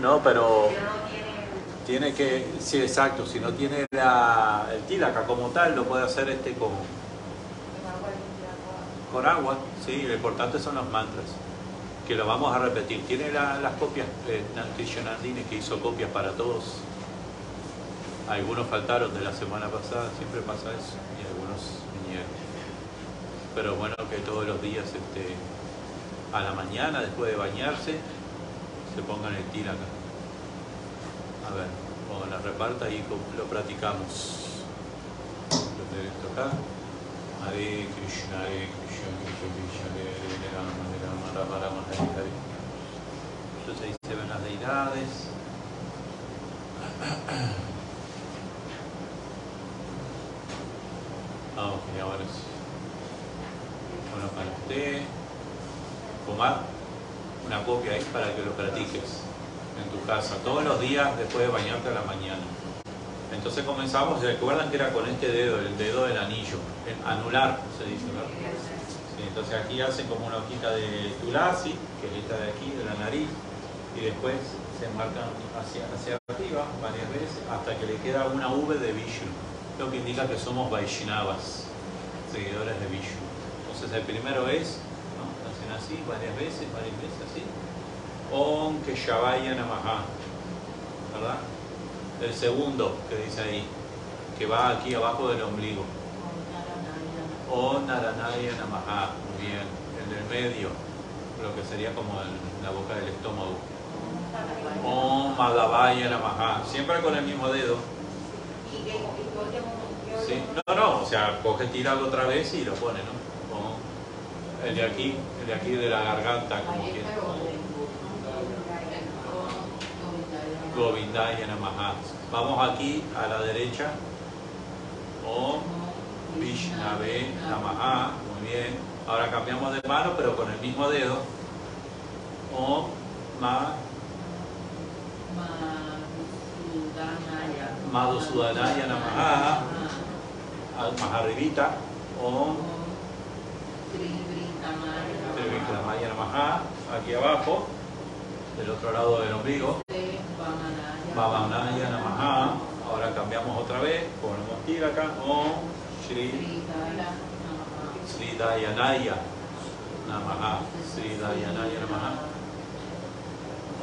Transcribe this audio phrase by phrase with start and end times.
[0.00, 0.68] No, pero
[1.86, 2.12] tiene...
[2.14, 6.52] que, sí, exacto, si no tiene la, el tílaca como tal, lo puede hacer este
[6.54, 6.70] con,
[9.12, 11.24] con agua sí, lo importante son los mantras,
[12.06, 13.02] que lo vamos a repetir.
[13.06, 14.42] Tiene la- las copias, eh,
[14.76, 16.64] Krishnandini que hizo copias para todos.
[18.28, 22.28] Algunos faltaron de la semana pasada, siempre pasa eso, y algunos vinieron.
[23.54, 25.34] Pero bueno, que todos los días, este,
[26.32, 27.96] a la mañana, después de bañarse,
[28.98, 29.86] se pongan el tílaca.
[31.46, 31.70] A ver,
[32.08, 33.04] cuando la reparta y
[33.38, 34.66] lo practicamos.
[35.78, 36.50] Lo de esto acá.
[37.46, 42.34] Hare Krishna, Hare Krishna, Krishna Krishna, Hare Rama, Hare Rama, Rama Rama, Hare Hare.
[43.60, 45.10] Entonces ahí se ven las deidades.
[51.56, 52.46] Ah, ok, ahora sí.
[54.10, 55.02] Bueno, para usted,
[56.26, 56.77] tomar
[57.48, 59.24] una copia ahí para que lo practiques
[59.80, 62.44] en tu casa todos los días después de bañarte a la mañana.
[63.32, 67.84] Entonces comenzamos, recuerdan que era con este dedo, el dedo del anillo, el anular se
[67.84, 68.04] dice.
[68.04, 72.84] Sí, entonces aquí hacen como una hojita de tulasi, que es esta de aquí, de
[72.84, 73.28] la nariz,
[73.96, 74.36] y después
[74.78, 79.32] se marcan hacia, hacia arriba varias veces hasta que le queda una V de Vishnu,
[79.78, 81.64] lo que indica que somos Vaishnavas,
[82.30, 83.24] seguidores de Vishnu.
[83.64, 84.78] Entonces el primero es,
[85.78, 87.42] así varias veces, varias veces así,
[88.32, 90.02] Om Keshavaya Namaha,
[91.14, 91.38] ¿verdad?
[92.20, 93.64] El segundo que dice ahí,
[94.38, 95.84] que va aquí abajo del ombligo.
[97.50, 99.66] Om Naranaya Namaha, muy bien.
[99.98, 100.68] El del medio,
[101.42, 103.56] lo que sería como el- la boca del estómago.
[104.84, 107.76] Om Madhavaya Namaha, siempre con el mismo dedo.
[110.26, 110.42] Sí.
[110.66, 113.16] No, no, o sea, coge, tíralo otra vez y lo pone, ¿no?
[114.64, 117.02] El de aquí, el de aquí de la garganta, como que.
[120.76, 121.94] Govindaya Namaha.
[122.32, 123.90] Vamos aquí a la derecha.
[125.26, 125.60] Om
[126.40, 128.12] Vishnave Namaha.
[128.40, 128.76] Muy bien.
[129.06, 131.18] Ahora cambiamos de mano, pero con el mismo dedo.
[132.56, 132.86] Om
[133.40, 133.74] Ma
[137.92, 139.62] Madhusudanaya Namaha.
[140.78, 141.72] ah, Más arribita.
[142.22, 142.56] Om
[146.18, 146.60] Namaha.
[146.96, 147.66] Aquí abajo.
[148.56, 149.82] Del otro lado del ombligo.
[151.14, 152.54] Bhavanaya Namaha.
[152.88, 154.04] Ahora cambiamos otra vez.
[154.20, 155.10] Ponemos tira acá.
[155.24, 155.52] Om
[156.06, 156.62] Shri
[158.06, 159.14] Sri Dayanaya
[160.08, 160.60] Namaha.
[160.92, 162.14] Sri Dayanaya Namaha.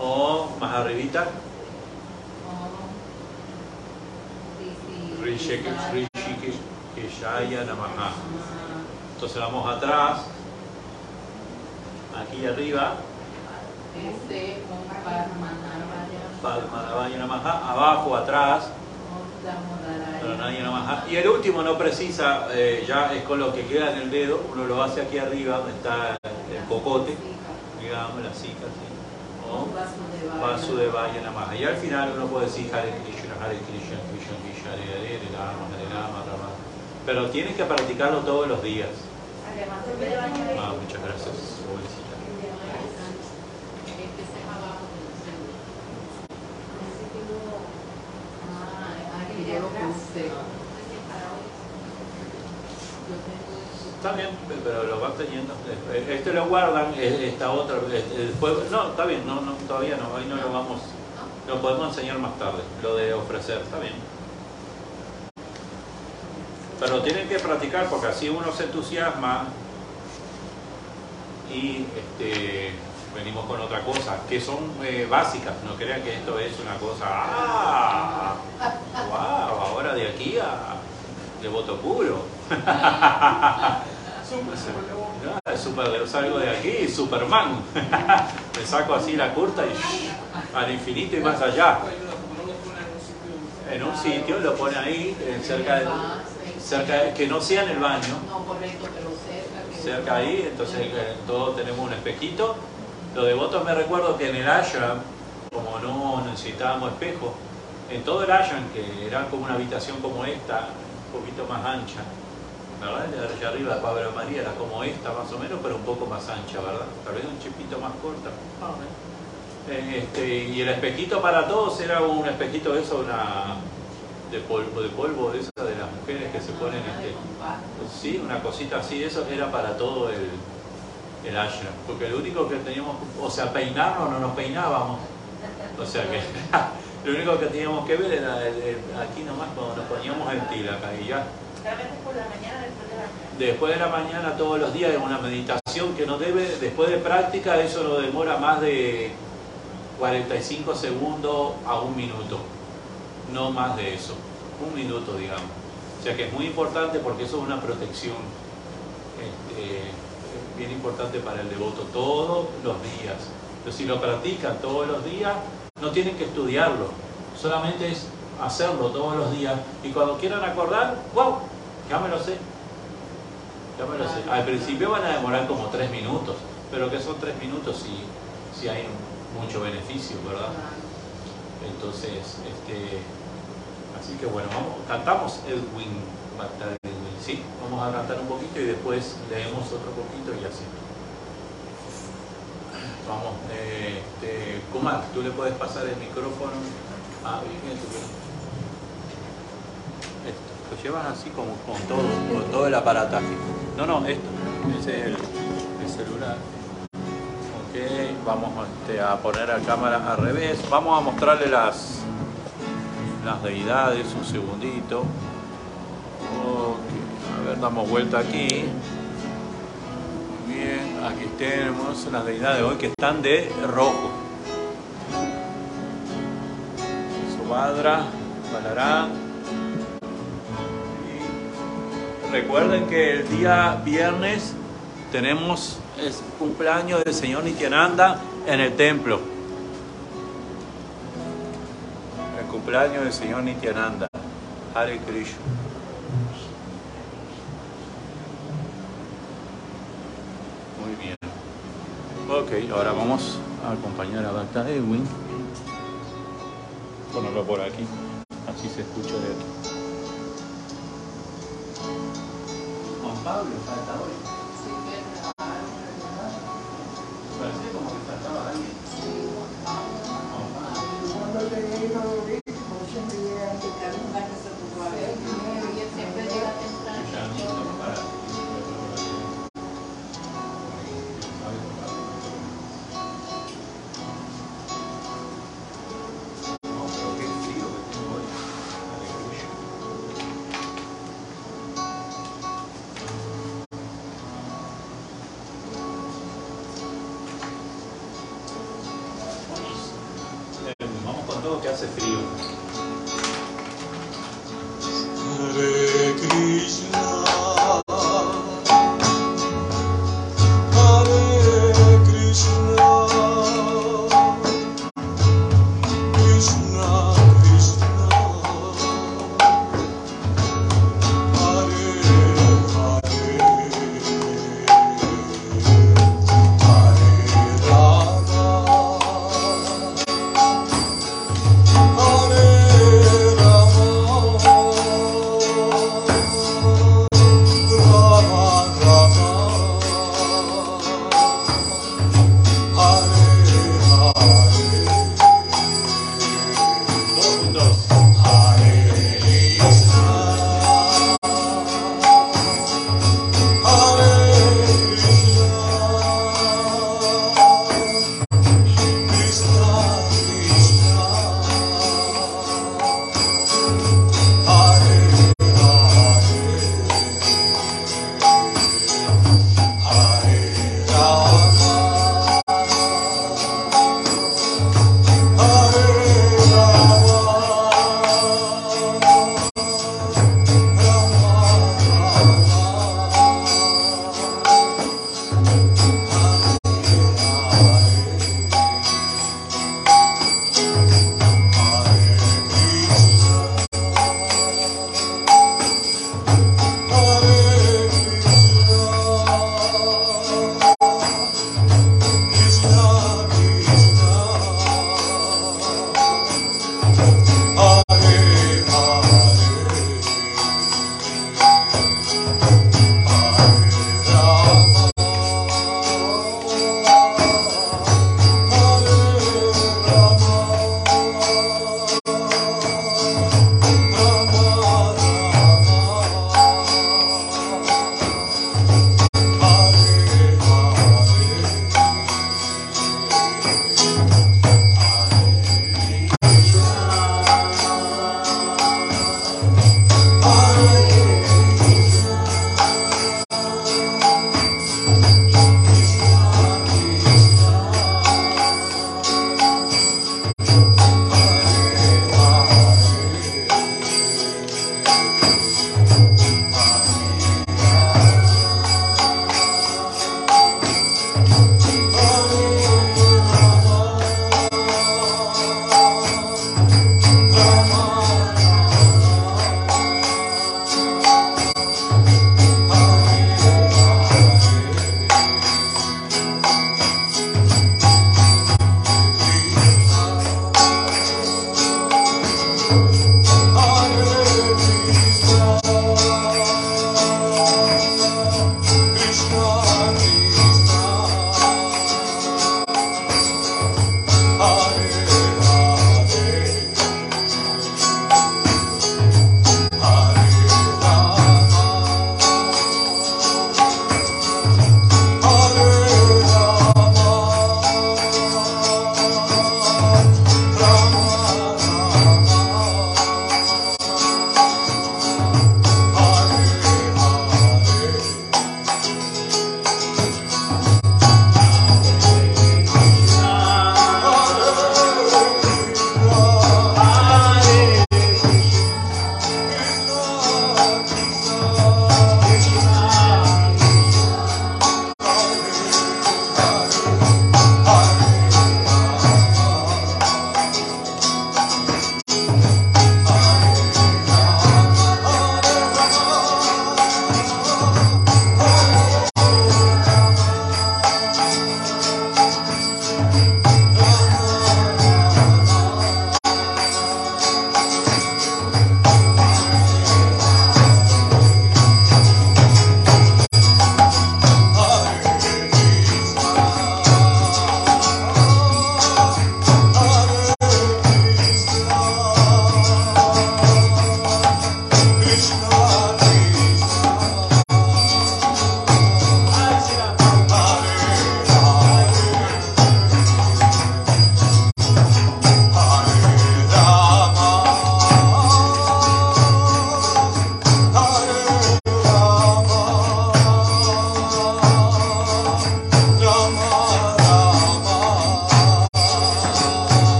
[0.00, 1.28] O más arribita.
[5.22, 8.10] Rishikeshaya Namaha.
[9.14, 10.33] Entonces vamos atrás.
[12.20, 12.94] Aquí arriba.
[16.42, 17.72] Padmanabhaya Namaha.
[17.72, 18.64] Abajo, atrás.
[21.10, 24.40] Y el último no precisa, eh, ya es con lo que queda en el dedo,
[24.52, 27.14] uno lo hace aquí arriba, donde está el cocote,
[27.80, 28.66] digamos, la cica.
[29.52, 29.68] Om
[30.40, 31.54] Vasudevaya Namaha.
[31.54, 35.28] Y al final uno puede decir Hare Krishna, Hare Krishna, Krishna Krishna, Hare Hare, Hare
[35.36, 36.48] Rama, Hare Rama, Rama.
[37.04, 38.88] Pero tienes que practicarlo todos los días.
[39.54, 40.16] De
[40.58, 41.54] Ah, muchas gracias,
[50.14, 50.34] jovencita.
[53.96, 54.28] Está bien,
[54.62, 55.54] pero lo vas teniendo.
[56.08, 58.34] Este lo guardan, eh, esta otra, eh,
[58.70, 60.82] no, está bien, no, no, todavía no, ahí no lo vamos,
[61.48, 63.94] lo podemos enseñar más tarde, lo de ofrecer, está bien.
[66.78, 69.46] Pero tienen que practicar porque así uno se entusiasma
[71.50, 72.72] y este,
[73.14, 77.04] venimos con otra cosa, que son eh, básicas, no crean que esto es una cosa,
[77.06, 78.34] ¡ah!
[79.08, 79.60] ¡Wow!
[79.68, 80.76] Ahora de aquí a
[81.42, 82.22] devoto puro.
[85.46, 87.62] Ah, es super, yo salgo de aquí, Superman.
[88.58, 90.10] Me saco así la curta y
[90.56, 91.78] al infinito y más allá.
[93.70, 95.86] En un sitio lo pone ahí, cerca de,
[96.60, 99.82] cerca de- que no sea en el baño, No, correcto, pero cerca.
[99.82, 102.56] cerca ahí, entonces eh, todos tenemos un espejito.
[103.14, 104.98] Los devotos me recuerdo que en el ashram,
[105.52, 107.32] como no necesitábamos espejo,
[107.88, 110.68] en todo el ashram, que era como una habitación como esta,
[111.12, 112.02] un poquito más ancha,
[112.80, 113.06] ¿verdad?
[113.06, 116.28] De allá arriba Pablo María era como esta más o menos, pero un poco más
[116.28, 116.86] ancha, ¿verdad?
[117.04, 118.30] Tal vez un chipito más corta.
[119.70, 123.56] Eh, Este, y el espejito para todos era un espejito de eso, una
[124.32, 127.14] de polvo, de polvo de esa de las mujeres que se ponen este,
[128.02, 130.30] Sí, una cosita así, eso era para todo el,
[131.26, 131.72] el ashram.
[131.86, 134.98] Porque lo único que teníamos, o sea, peinarnos no nos peinábamos.
[135.80, 136.20] O sea que
[137.10, 140.40] lo único que teníamos que ver era el- el- aquí nomás cuando nos poníamos el
[140.48, 141.24] tila acá y ya.
[142.04, 143.38] Por la mañana, después de la mañana.
[143.38, 146.98] Después de la mañana todos los días es una meditación que no debe, después de
[146.98, 149.12] práctica eso no demora más de
[149.98, 152.38] 45 segundos a un minuto,
[153.32, 154.14] no más de eso,
[154.64, 155.50] un minuto digamos.
[156.00, 158.14] O sea que es muy importante porque eso es una protección
[159.18, 159.80] este,
[160.56, 163.16] bien importante para el devoto todos los días.
[163.64, 165.34] Pero si lo practican todos los días,
[165.80, 166.88] no tienen que estudiarlo,
[167.40, 168.06] solamente es
[168.40, 171.38] hacerlo todos los días y cuando quieran acordar, wow,
[171.88, 172.36] ya me lo sé.
[173.78, 174.30] Ya me lo sé.
[174.30, 176.36] Al principio van a demorar como tres minutos,
[176.70, 178.04] pero que son tres minutos si,
[178.58, 178.84] si hay
[179.38, 180.50] mucho beneficio, ¿verdad?
[181.66, 183.00] Entonces, este,
[183.98, 185.98] así que bueno, vamos, cantamos Edwin,
[186.38, 186.93] va a estar Edwin,
[187.24, 190.64] sí, vamos a cantar un poquito y después leemos otro poquito y así.
[193.08, 196.52] Vamos, este, Kumar, tú le puedes pasar el micrófono
[197.24, 197.40] a
[200.26, 203.36] Esto, lo llevas así como con todo, con todo el aparataje.
[203.76, 204.28] No, no, esto,
[204.78, 206.36] ese es el, el celular.
[206.92, 210.58] Ok, vamos este, a poner la cámara al revés.
[210.68, 212.00] Vamos a mostrarle las,
[213.24, 215.04] las deidades, un segundito.
[217.60, 218.48] Damos vuelta aquí.
[220.46, 224.10] Bien, aquí tenemos las deidades de hoy que están de rojo.
[227.36, 228.04] Subhadra,
[228.52, 229.12] Balarán.
[232.28, 234.54] Y recuerden que el día viernes
[235.10, 239.20] tenemos el cumpleaños del señor Nityananda en el templo.
[242.38, 244.06] El cumpleaños del señor Nityananda.
[244.74, 245.38] Hare Krishna.
[250.84, 251.16] Muy bien.
[252.34, 254.66] Ok, ahora vamos a acompañar a Dr.
[254.66, 255.06] Edwin.
[257.12, 257.86] Ponerlo por aquí,
[258.48, 259.46] así se escucha de aquí.
[263.00, 264.33] Juan Pablo falta hoy.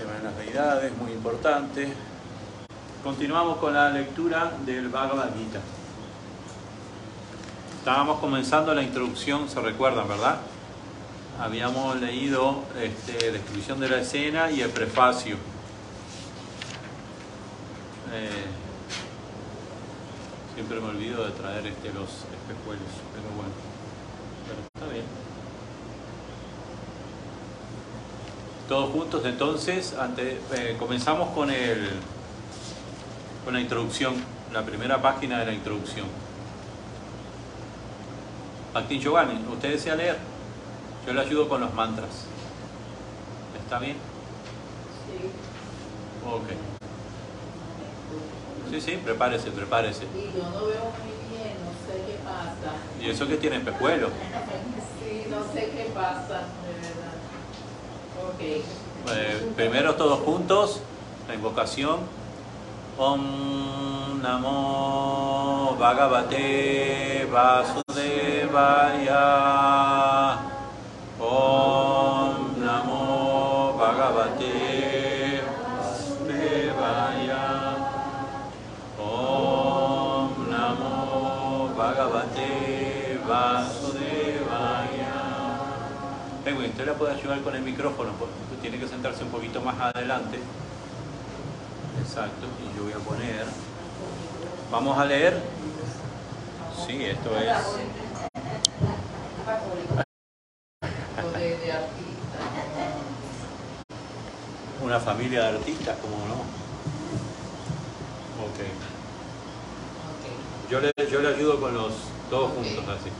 [0.00, 1.92] Las deidades, muy importante.
[3.04, 5.60] Continuamos con la lectura del Bhagavad Gita.
[7.78, 10.38] Estábamos comenzando la introducción, se recuerdan, ¿verdad?
[11.38, 15.36] Habíamos leído este, descripción de la escena y el prefacio.
[18.14, 18.46] Eh,
[20.54, 23.52] siempre me olvido de traer este, los espejuelos, pero bueno,
[24.46, 25.04] pero está bien.
[28.70, 31.90] Todos juntos entonces, ante- eh, comenzamos con, el,
[33.44, 34.14] con la introducción,
[34.52, 36.06] la primera página de la introducción.
[38.72, 40.18] Bhakti Giovanni, ¿usted desea leer?
[41.04, 42.10] Yo le ayudo con los mantras.
[43.60, 43.96] ¿Está bien?
[45.06, 45.26] Sí.
[46.24, 46.50] Ok.
[48.70, 50.04] Sí, sí, prepárese, prepárese.
[50.14, 52.76] Y yo no veo muy bien, no sé qué pasa.
[53.04, 54.10] ¿Y eso que tiene espejuelo?
[55.00, 56.42] Sí, no sé qué pasa,
[58.40, 60.80] Eh, primero todos juntos,
[61.28, 61.98] la invocación.
[62.98, 68.36] Om Namo Bhagavate Vasudevaya.
[71.18, 75.42] Om Namo Bhagavate
[75.80, 77.44] Vasudevaya.
[78.98, 84.19] Om Namo Bhagavate Vasudevaya.
[86.44, 88.12] Penguin, usted la puede ayudar con el micrófono,
[88.62, 90.38] tiene que sentarse un poquito más adelante.
[92.02, 93.44] Exacto, y yo voy a poner.
[94.70, 95.42] Vamos a leer.
[96.86, 97.52] Sí, esto es.
[104.82, 106.34] Una familia de artistas, como no.
[108.46, 108.60] Ok.
[110.70, 111.92] Yo le, yo le ayudo con los
[112.30, 113.10] dos juntos así.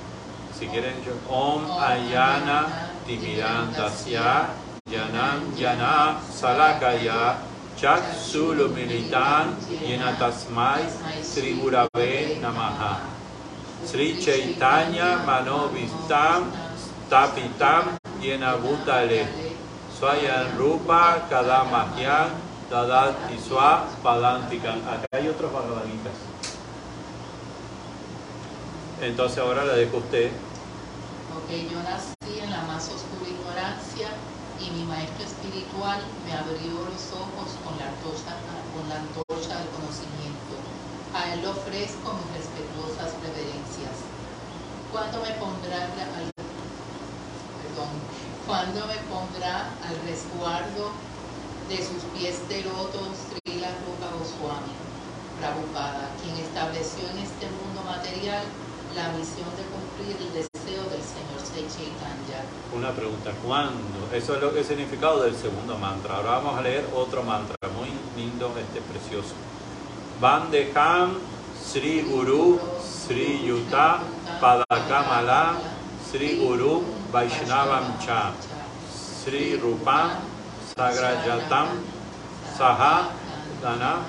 [0.59, 1.12] Si quieren, yo.
[1.29, 4.55] Om Ayana Timidantasya
[4.87, 7.42] Yanam Yana Salakaya
[7.75, 10.87] Chaksulu Militan Yenatasmai
[11.18, 13.03] Sri Gurave Namaha
[13.83, 16.55] Sri Chaitanya Manovistam
[17.11, 19.27] Tapitam Yenabhutale
[19.90, 22.31] Swayan Rupa Kadamahyan
[22.70, 24.79] Dadati Swa Padantikan.
[24.87, 26.14] Acá hay otros Bhagavaditas.
[29.03, 30.31] Entonces ahora le dejo a usted.
[31.31, 32.50] Ok, yo nací en la
[32.81, 34.09] más oscura ignorancia
[34.57, 38.33] y mi maestro espiritual me abrió los ojos con la antorcha,
[38.73, 40.57] con la antorcha del conocimiento.
[41.12, 44.01] A él ofrezco mis respetuosas reverencias.
[44.88, 46.33] ¿Cuándo me pondrá al,
[47.61, 47.93] perdón,
[48.49, 50.97] ¿cuándo me pondrá al resguardo
[51.69, 54.73] de sus pies de loto Srila Rupa Goswami,
[55.37, 58.49] Prabhupada, quien estableció en este mundo material
[58.97, 61.60] la misión de cumplir el deseo del Señor Sri Chaitanya.
[62.76, 64.09] Una pregunta, ¿cuándo?
[64.12, 66.16] Eso es lo que es significado del segundo mantra.
[66.16, 69.35] Ahora vamos a leer otro mantra, muy lindo, este precioso.
[70.20, 71.18] Bandeham
[71.56, 74.00] Sri Guru Sri Yuta
[74.40, 75.56] Padakamala
[76.04, 78.33] Sri Guru Vaishnavam Cha
[78.92, 80.20] Sri Rupam
[80.76, 81.80] Sagrajatam
[82.56, 83.12] Saha
[83.62, 84.04] Dana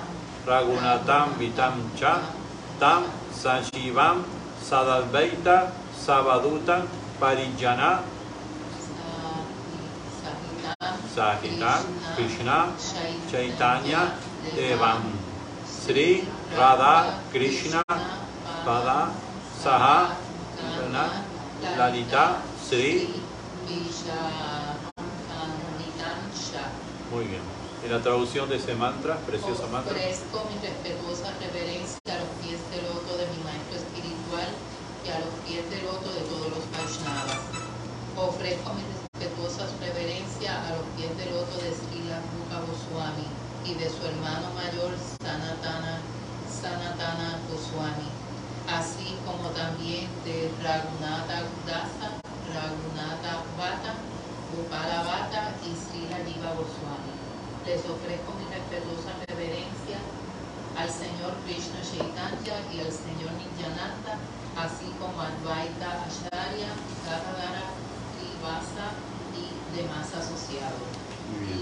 [0.46, 2.20] Ragunatam Vitam Cha
[2.78, 4.24] Tam Sanjivam
[4.60, 8.02] Sadadvaita Savaduta Parijana
[11.14, 11.82] Sahitam
[12.18, 12.74] Krishna
[13.30, 14.18] Chaitanya
[14.58, 15.06] Devam
[15.62, 17.80] Sri Radha Krishna
[18.66, 19.14] Pada
[19.54, 20.18] Saha
[21.78, 23.06] Lalita Sri
[27.12, 27.42] Muy bien.
[27.84, 29.92] Y la traducción de ese mantra, precioso mantra.
[29.92, 34.48] Ofrezco mi respetuosa reverencia a los pies de loto de mi maestro espiritual
[35.04, 37.42] y a los pies de loto de todos los Vaishnavas.
[38.16, 43.26] Ofrezco mi respetuosa reverencia a los pies de loto de Srila Rupa Goswami
[43.66, 45.98] y de su hermano mayor Sanatana,
[46.46, 48.10] Sanatana Goswami,
[48.70, 52.08] así como también de Raghunatha Dasa,
[52.54, 53.94] Raghunatha Bhatta,
[54.54, 57.14] Gopala Bhatta y Srila Jiva Goswami.
[57.66, 59.98] Les ofrezco mi respetuosa reverencia
[60.78, 64.18] al Señor Krishna Chaitanya y al Señor Nityananda,
[64.56, 66.70] así como Advaita Acharya,
[67.04, 67.64] Gadadara,
[68.16, 68.92] Trivasa
[69.32, 69.44] y
[69.76, 70.88] demás asociados.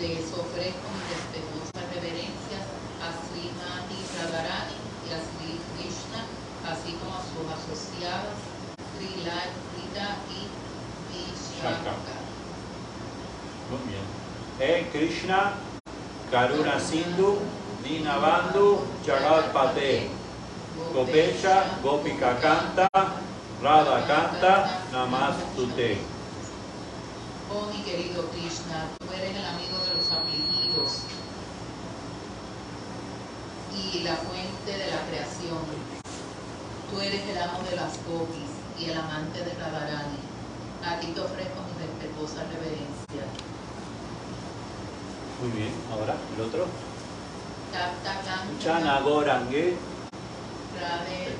[0.00, 2.58] Les ofrezco mi respetuosa reverencia
[3.04, 6.20] a Sri Mati Radharani y a Sri Krishna,
[6.66, 8.36] así como a sus asociadas
[8.96, 10.48] Sri Rita y
[11.08, 11.94] Vishaka.
[13.70, 14.06] Muy bien.
[14.58, 15.54] E Krishna,
[16.30, 17.38] Karuna Sindhu,
[17.84, 20.19] Dinabandhu, Jagatpate,
[20.92, 22.88] Gopesha, Gopika Canta,
[23.62, 25.98] Radha Canta, Namastute.
[27.52, 31.02] Oh mi querido Krishna, tú eres el amigo de los afligidos
[33.74, 35.64] y la fuente de la creación.
[36.90, 40.18] Tú eres el amo de las gopis y el amante de Radharani.
[40.84, 43.24] A ti te ofrezco mi respetuosa reverencia.
[45.40, 46.66] Muy bien, ahora el otro.
[48.62, 49.76] Chana Gorange,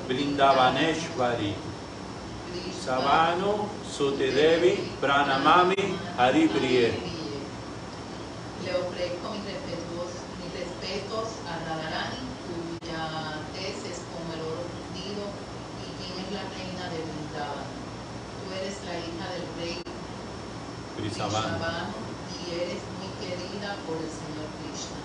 [0.07, 0.53] Krishna,
[2.85, 6.93] Savanu, Sutedevi, Pranamami, Haripriye.
[8.63, 13.03] Le ofrezco mis respetuos, mis respetos a Radharani, cuya
[13.53, 15.23] tez es como el oro fundido
[15.81, 17.69] y quien es la reina de Vrindavan.
[18.37, 19.77] Tú eres la hija del rey.
[20.97, 21.97] Vrishabhanu
[22.37, 25.01] y eres muy querida por el Señor Krishna.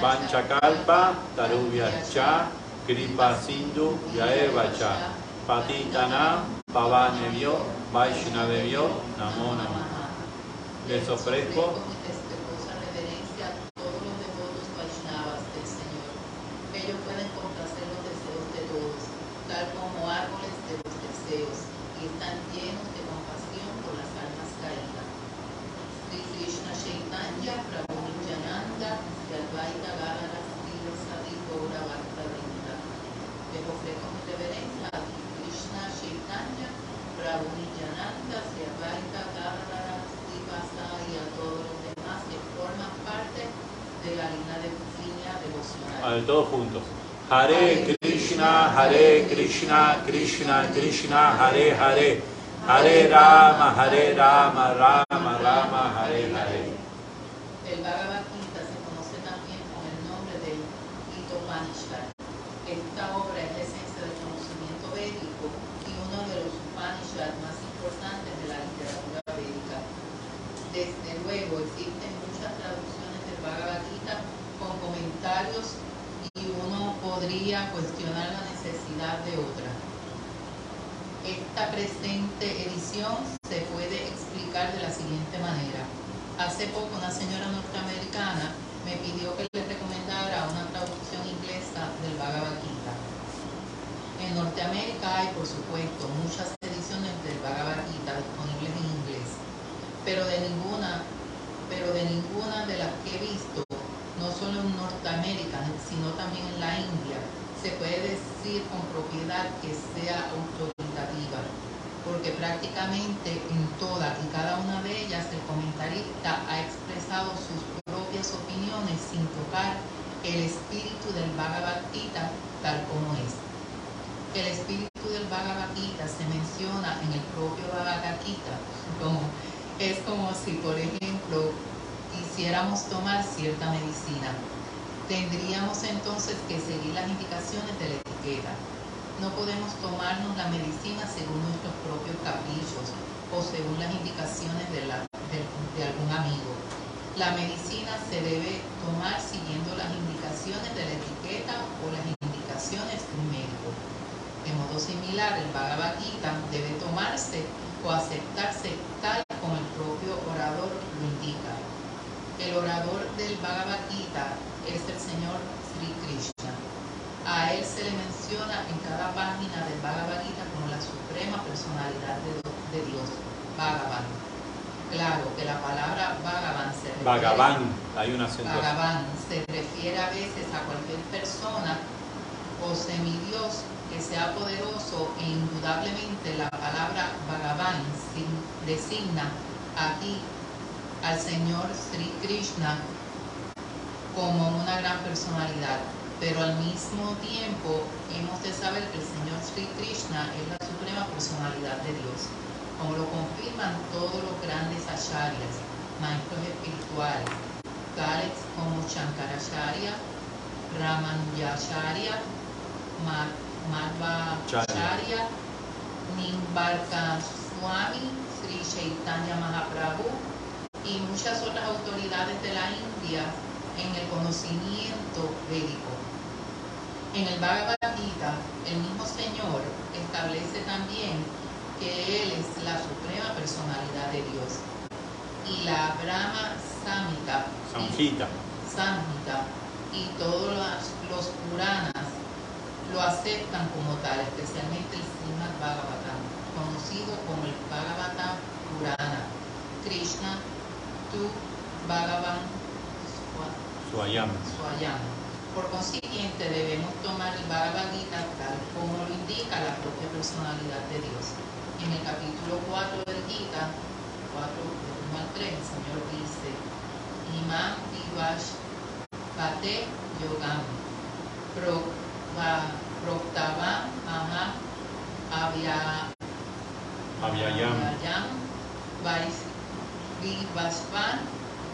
[0.00, 2.50] Vanchakalpa, Tarubhyacha,
[2.86, 5.16] Kripa Sindhu, Yaevacha,
[5.48, 7.56] Patitanam, Pavanevyo,
[7.92, 8.84] Vaishnavevyo,
[9.18, 9.56] Namo.
[9.56, 10.04] Namaha.
[10.88, 16.12] Les ofrezco mi respetuosa reverencia a todos los devotos Vaishnavas del Señor.
[16.76, 19.02] Ellos pueden complacer los deseos de todos,
[19.48, 21.58] tal como árboles de los deseos,
[21.96, 25.08] y están llenos de compasión por las almas caídas.
[26.04, 28.90] Sri Krishna Chaitanya Prabhu Nityananda
[29.24, 32.76] y Advaita Gadara Sri Sati Gaura Bhakta Vrinda.
[33.56, 36.68] Les ofrezco mi reverencia a Sri Krishna Chaitanya
[37.16, 43.42] Prabhu Nityananda y Advaita Gadara Sri Vasa y a todos los demás que forman parte
[43.48, 45.98] de la línea de línea a devocional.
[46.14, 46.82] ver, todos juntos.
[47.34, 52.22] Hare Krishna, Hare Krishna, Krishna Krishna, Hare Hare,
[52.62, 56.62] Hare Rama, Hare Rama, Rama Rama, Hare Hare.
[57.66, 60.62] El Bhagavad Gita se conoce también con el nombre del
[61.10, 62.14] Hitopanishad.
[62.70, 68.30] Esta obra es la esencia del conocimiento védico y uno de los Upanishads más importantes
[68.30, 69.82] de la literatura védica.
[70.70, 74.22] Desde luego existen muchas traducciones del Bhagavad Gita
[74.62, 75.82] con comentarios
[76.34, 76.94] y uno
[77.44, 79.68] podría cuestionar la necesidad de otra.
[81.28, 85.84] Esta presente edición se puede explicar de la siguiente manera.
[86.40, 88.56] Hace poco una señora norteamericana
[88.88, 92.96] me pidió que le recomendara una traducción inglesa del Bhagavad Gita.
[94.24, 99.28] En Norteamérica hay, por supuesto, muchas ediciones del Bhagavad Gita disponibles en inglés,
[100.00, 101.04] pero de ninguna,
[101.68, 103.60] pero de ninguna de las que he visto,
[104.16, 107.20] no solo en Norteamérica, sino también en la India,
[107.64, 108.60] se puede decir
[109.24, 111.40] que sea autoritativa,
[112.04, 118.28] porque prácticamente en toda y cada una de ellas el comentarista ha expresado sus propias
[118.36, 119.80] opiniones sin tocar
[120.28, 122.28] el espíritu del Bhagavad Gita
[122.60, 123.32] tal como es.
[124.36, 128.60] El espíritu del Bhagavad Gita se menciona en el propio Bhagavad Gita,
[129.00, 129.24] como,
[129.80, 131.48] es como si, por ejemplo,
[132.12, 134.36] quisiéramos tomar cierta medicina.
[135.08, 138.73] Tendríamos entonces que seguir las indicaciones de la etiqueta.
[139.20, 142.90] No podemos tomarnos la medicina según nuestros propios caprichos
[143.30, 146.52] o según las indicaciones de, la- de- algún amigo.
[147.16, 153.14] La medicina se debe tomar siguiendo las indicaciones de la etiqueta o las indicaciones de
[153.22, 153.70] un médico.
[154.44, 157.46] De modo similar, el Bhagavad Gita debe tomarse
[157.86, 161.54] o aceptarse tal como el propio orador lo indica.
[162.42, 164.26] El orador del Bhagavad Gita
[164.66, 166.52] es el Señor Sri Krishna.
[167.26, 172.18] A él se le menciona en cada página del Bhagavad Gita como la suprema personalidad
[172.18, 172.34] de,
[172.74, 173.06] de Dios,
[173.56, 174.02] Bhagavan.
[174.90, 177.62] Claro que la palabra Bhagavan se refiere, Bhagavan,
[177.96, 178.50] hay un acento.
[178.50, 181.78] Bhagavan se refiere a veces a cualquier persona
[182.66, 187.86] o semidios que sea poderoso e indudablemente la palabra Bhagavan
[188.66, 189.30] designa
[189.76, 190.18] aquí
[191.02, 192.78] al Señor Sri Krishna
[194.16, 195.78] como una gran personalidad,
[196.24, 201.10] pero al mismo tiempo hemos de saber que el Señor Sri Krishna es la suprema
[201.10, 202.20] personalidad de Dios,
[202.76, 205.56] como lo confirman todos los grandes acharyas,
[205.98, 207.28] maestros espirituales,
[207.92, 209.94] tales como Shankaracharya,
[210.70, 212.14] Ramanujacharya,
[212.96, 215.20] Ma- Madhvacharya,
[216.06, 220.08] Nimbarka Swami, Sri Chaitanya Mahaprabhu
[220.82, 223.34] y muchas otras autoridades de la India
[223.74, 226.03] en el conocimiento védico.
[227.14, 231.24] En el Bhagavad Gita, el mismo Señor establece también
[231.78, 234.70] que Él es la suprema personalidad de Dios.
[235.46, 238.28] y la Brahma Samhita, y- Sanjita.
[238.58, 239.52] Samhita
[239.90, 240.56] y todos
[241.02, 241.92] los, Puranas
[242.86, 249.36] lo aceptan como tal, especialmente el Srimad Bhagavatam, conocido como el Bhagavatam Purana.
[249.82, 250.42] Krishna,
[251.10, 251.30] tu
[251.86, 252.50] Bhagavan
[253.02, 253.54] Swa-
[253.90, 254.30] Suayam.
[254.42, 255.13] Swayam.
[255.54, 261.00] Por consiguiente, debemos tomar el Bhagavad Gita tal como lo indica la propia personalidad de
[261.00, 261.26] Dios.
[261.78, 263.70] En el capítulo 4 del Gita,
[264.32, 266.58] 4, del 1 al 3, el Señor dice,
[267.38, 268.50] Imam Divash
[269.36, 269.86] Pate
[270.18, 270.62] Yogam
[271.54, 271.94] Pro-
[272.36, 274.58] Va- Proktavam Aha
[275.30, 276.10] Avya
[277.22, 278.50] Avyayam.
[280.20, 281.28] Vivasvan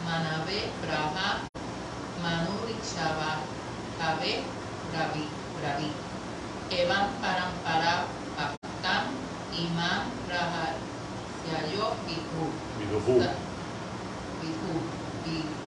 [0.05, 1.49] Manave Braha
[2.21, 3.60] Manurikshava
[4.01, 4.49] Kave
[4.89, 5.25] Bravi
[5.61, 5.89] Bravi
[6.73, 9.13] Evam Parampara Bhaktam
[9.53, 10.73] Imam Raha
[11.45, 12.49] Syayo Vihu
[12.81, 13.21] Viduhu.
[14.41, 15.60] Vihu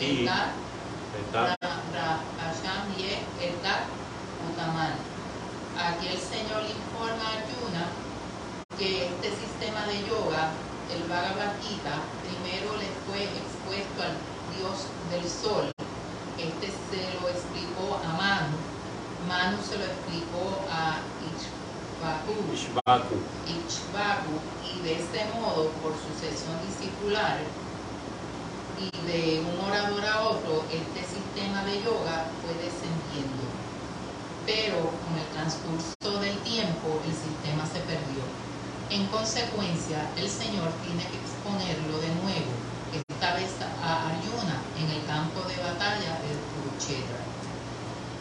[0.00, 0.24] Ye
[4.48, 4.96] Utaman
[5.76, 7.84] Aquí el Señor informa a Arjuna
[8.78, 10.52] que este sistema de yoga,
[10.90, 14.16] el Bhagavad Gita, primero le fue expuesto al
[14.56, 15.70] dios del sol.
[16.38, 18.56] Este se lo explicó a Manu.
[19.28, 20.96] Manu se lo explicó a
[21.28, 22.40] Ishvaku.
[22.54, 23.16] Ishvaku.
[23.52, 24.34] Ichbaku
[24.64, 27.36] y de este modo, por sucesión discipular
[28.80, 33.44] y de un orador a otro, este sistema de yoga fue descendiendo.
[34.46, 38.24] Pero con el transcurso del tiempo, el sistema se perdió.
[38.88, 42.52] En consecuencia, el Señor tiene que exponerlo de nuevo,
[42.96, 43.52] esta vez
[43.84, 47.20] a Arjuna en el campo de batalla de Kurukshetra.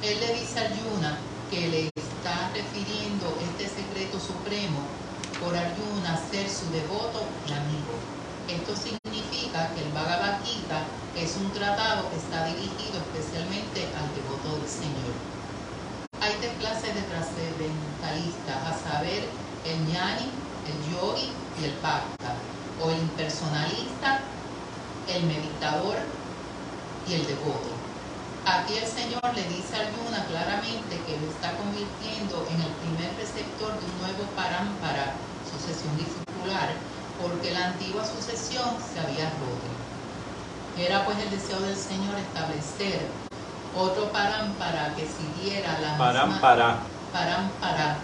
[0.04, 1.18] Él le dice a Arjuna
[1.50, 4.84] que le está refiriendo este secreto supremo
[5.40, 7.96] por Arjuna ser su devoto y amigo.
[8.48, 8.99] Esto significa
[9.68, 10.80] que el Bhagavad Gita
[11.18, 15.12] es un tratado que está dirigido especialmente al devoto del Señor.
[16.22, 19.28] Hay tres clases de trascendentalistas, a saber,
[19.68, 20.32] el ñani,
[20.64, 21.28] el yogi
[21.60, 22.40] y el bhakta,
[22.82, 24.22] o el impersonalista,
[25.12, 25.98] el meditador
[27.08, 27.76] y el devoto.
[28.46, 33.12] Aquí el Señor le dice a Arjuna claramente que lo está convirtiendo en el primer
[33.20, 36.29] receptor de un nuevo parámpara, sucesión discipular,
[37.22, 39.70] porque la antigua sucesión se había roto.
[40.78, 43.08] Era pues el deseo del Señor establecer
[43.78, 46.40] otro parámpara que siguiera la misma
[47.12, 47.98] parámpara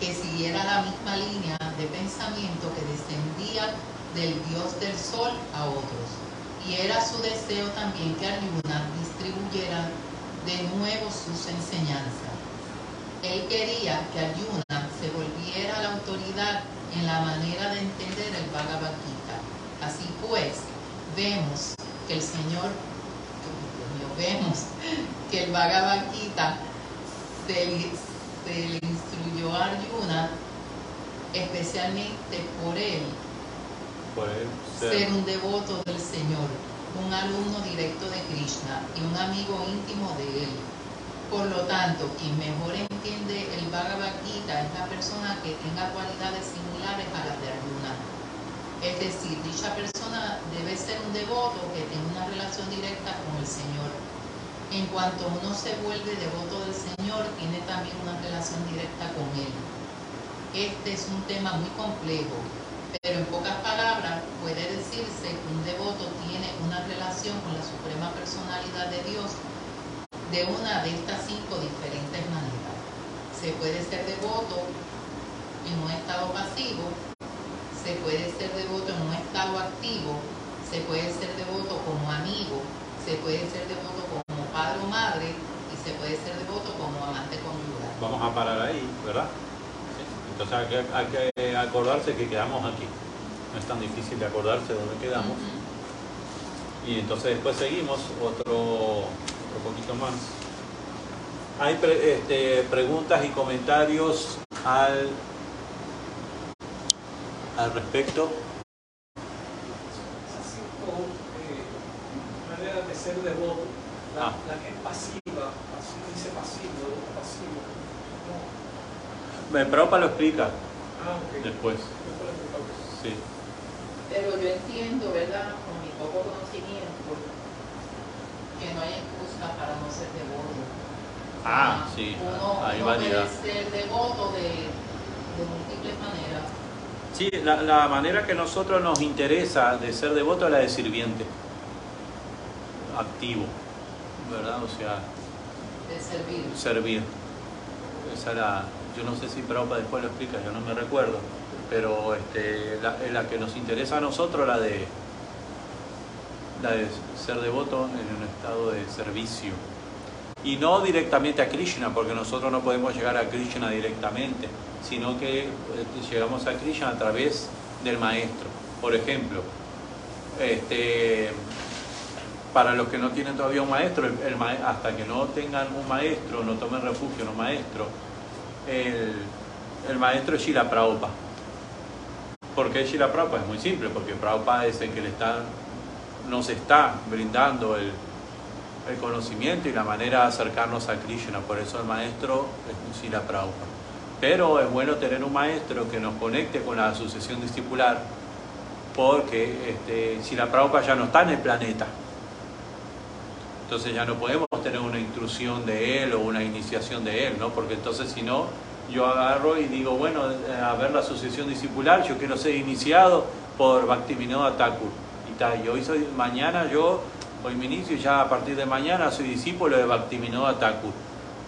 [0.00, 3.72] que siguiera la misma línea de pensamiento que descendía
[4.14, 6.08] del Dios del Sol a otros.
[6.68, 9.88] Y era su deseo también que Arjuna distribuyera
[10.46, 12.36] de nuevo sus enseñanzas.
[13.22, 16.60] Él quería que Arjuna se volviera la autoridad
[16.94, 19.36] en la manera de entender el Bhagavad Gita.
[19.86, 20.60] Así pues,
[21.16, 21.74] vemos
[22.06, 22.70] que el Señor,
[23.94, 24.66] mío, vemos
[25.30, 26.56] que el Bhagavad Gita
[27.46, 27.90] se le,
[28.44, 30.30] se le instruyó a Arjuna
[31.32, 33.02] especialmente por él
[34.14, 35.12] Por él ser ser.
[35.12, 36.48] un devoto del Señor,
[37.04, 40.50] un alumno directo de Krishna y un amigo íntimo de él.
[41.28, 46.46] Por lo tanto, quien mejor entiende el Bhagavad Gita es la persona que tenga cualidades
[46.46, 48.10] similares a las de Arjuna.
[48.80, 53.46] Es decir, dicha persona debe ser un devoto que tenga una relación directa con el
[53.46, 53.90] Señor.
[54.68, 59.70] En cuanto uno se vuelve devoto del Señor, tiene también una relación directa con Él.
[60.52, 62.60] Este es un tema muy complejo,
[63.02, 68.14] pero en pocas palabras puede decirse que un devoto tiene una relación con la suprema
[68.14, 69.53] personalidad de Dios
[70.34, 72.74] de una de estas cinco diferentes maneras.
[73.38, 74.66] Se puede ser devoto
[75.62, 76.90] en un estado pasivo,
[77.78, 80.18] se puede ser devoto en un estado activo,
[80.68, 82.66] se puede ser devoto como amigo,
[83.06, 87.38] se puede ser devoto como padre o madre y se puede ser devoto como amante
[87.38, 87.94] conyugal.
[88.00, 89.30] Vamos a parar ahí, ¿verdad?
[90.32, 92.90] Entonces hay que, hay que acordarse que quedamos aquí.
[93.52, 95.38] No es tan difícil de acordarse de dónde quedamos.
[96.88, 99.06] Y entonces después seguimos otro,
[99.56, 100.14] otro poquito más.
[101.60, 105.08] Hay pre- este, preguntas y comentarios al,
[107.58, 108.30] al respecto.
[110.42, 111.06] cinco
[111.40, 111.64] eh,
[112.50, 113.62] maneras de ser devoto.
[114.16, 114.32] La, Ah.
[114.46, 116.86] la que es pasiva, pasiva dice pasivo,
[117.18, 117.58] pasivo.
[118.30, 119.54] No.
[119.58, 120.44] Me Prabhupada lo explica
[121.04, 121.76] Ah, después.
[123.02, 123.14] Sí.
[124.10, 125.54] Pero yo entiendo, ¿verdad?
[125.66, 127.10] Con mi poco conocimiento,
[128.60, 129.02] que no hay
[129.52, 130.54] para no ser devoto.
[131.44, 133.26] Ah, sí, Uno, hay uno variedad.
[133.26, 136.42] puede ser devoto de, de múltiples maneras.
[137.12, 141.24] Sí, la, la manera que nosotros nos interesa de ser devoto es la de sirviente,
[142.98, 143.44] activo,
[144.30, 144.62] ¿verdad?
[144.62, 144.98] O sea,
[145.88, 146.44] de servir.
[146.56, 147.02] servir.
[148.14, 148.64] Esa era,
[148.96, 151.18] yo no sé si Prabhupada después lo explica, yo no me recuerdo,
[151.70, 154.86] pero este, la, la que nos interesa a nosotros la de,
[156.72, 159.52] de ser devoto en un estado de servicio.
[160.44, 164.48] Y no directamente a Krishna, porque nosotros no podemos llegar a Krishna directamente,
[164.88, 165.48] sino que eh,
[166.10, 167.48] llegamos a Krishna a través
[167.82, 168.46] del maestro.
[168.80, 169.40] Por ejemplo,
[170.40, 171.30] este,
[172.52, 175.88] para los que no tienen todavía un maestro, el- el hasta que no tengan un
[175.88, 177.86] maestro, no tomen refugio en un maestro,
[178.68, 179.14] el,
[179.90, 181.12] el maestro es Shila Prabhupada.
[182.54, 183.42] ¿Por qué Shila Prabhupada?
[183.42, 185.38] Es muy simple, porque Prabhupada es el que le está,
[186.28, 187.92] nos está brindando el,
[189.00, 191.38] conocimiento y la manera de acercarnos a Krishna.
[191.40, 193.64] Por eso el maestro es Shila Prabhupada.
[194.20, 198.02] Pero es bueno tener un maestro que nos conecte con la sucesión discipular,
[198.94, 201.86] porque este, Shila Prabhupada ya no está en el planeta.
[203.64, 207.48] Entonces ya no podemos tener una intrusión de él o una iniciación de él, ¿no?
[207.48, 208.46] Porque entonces si no,
[208.92, 213.24] yo agarro y digo, bueno, eh, a ver la sucesión discipular, yo quiero ser iniciado
[213.56, 214.90] por Bhaktivinoda Thakur.
[215.36, 217.00] Y, hoy soy, mañana yo,
[217.44, 220.92] hoy me inicio y ya a partir de mañana soy discípulo de Bhaktivinoda Thakur.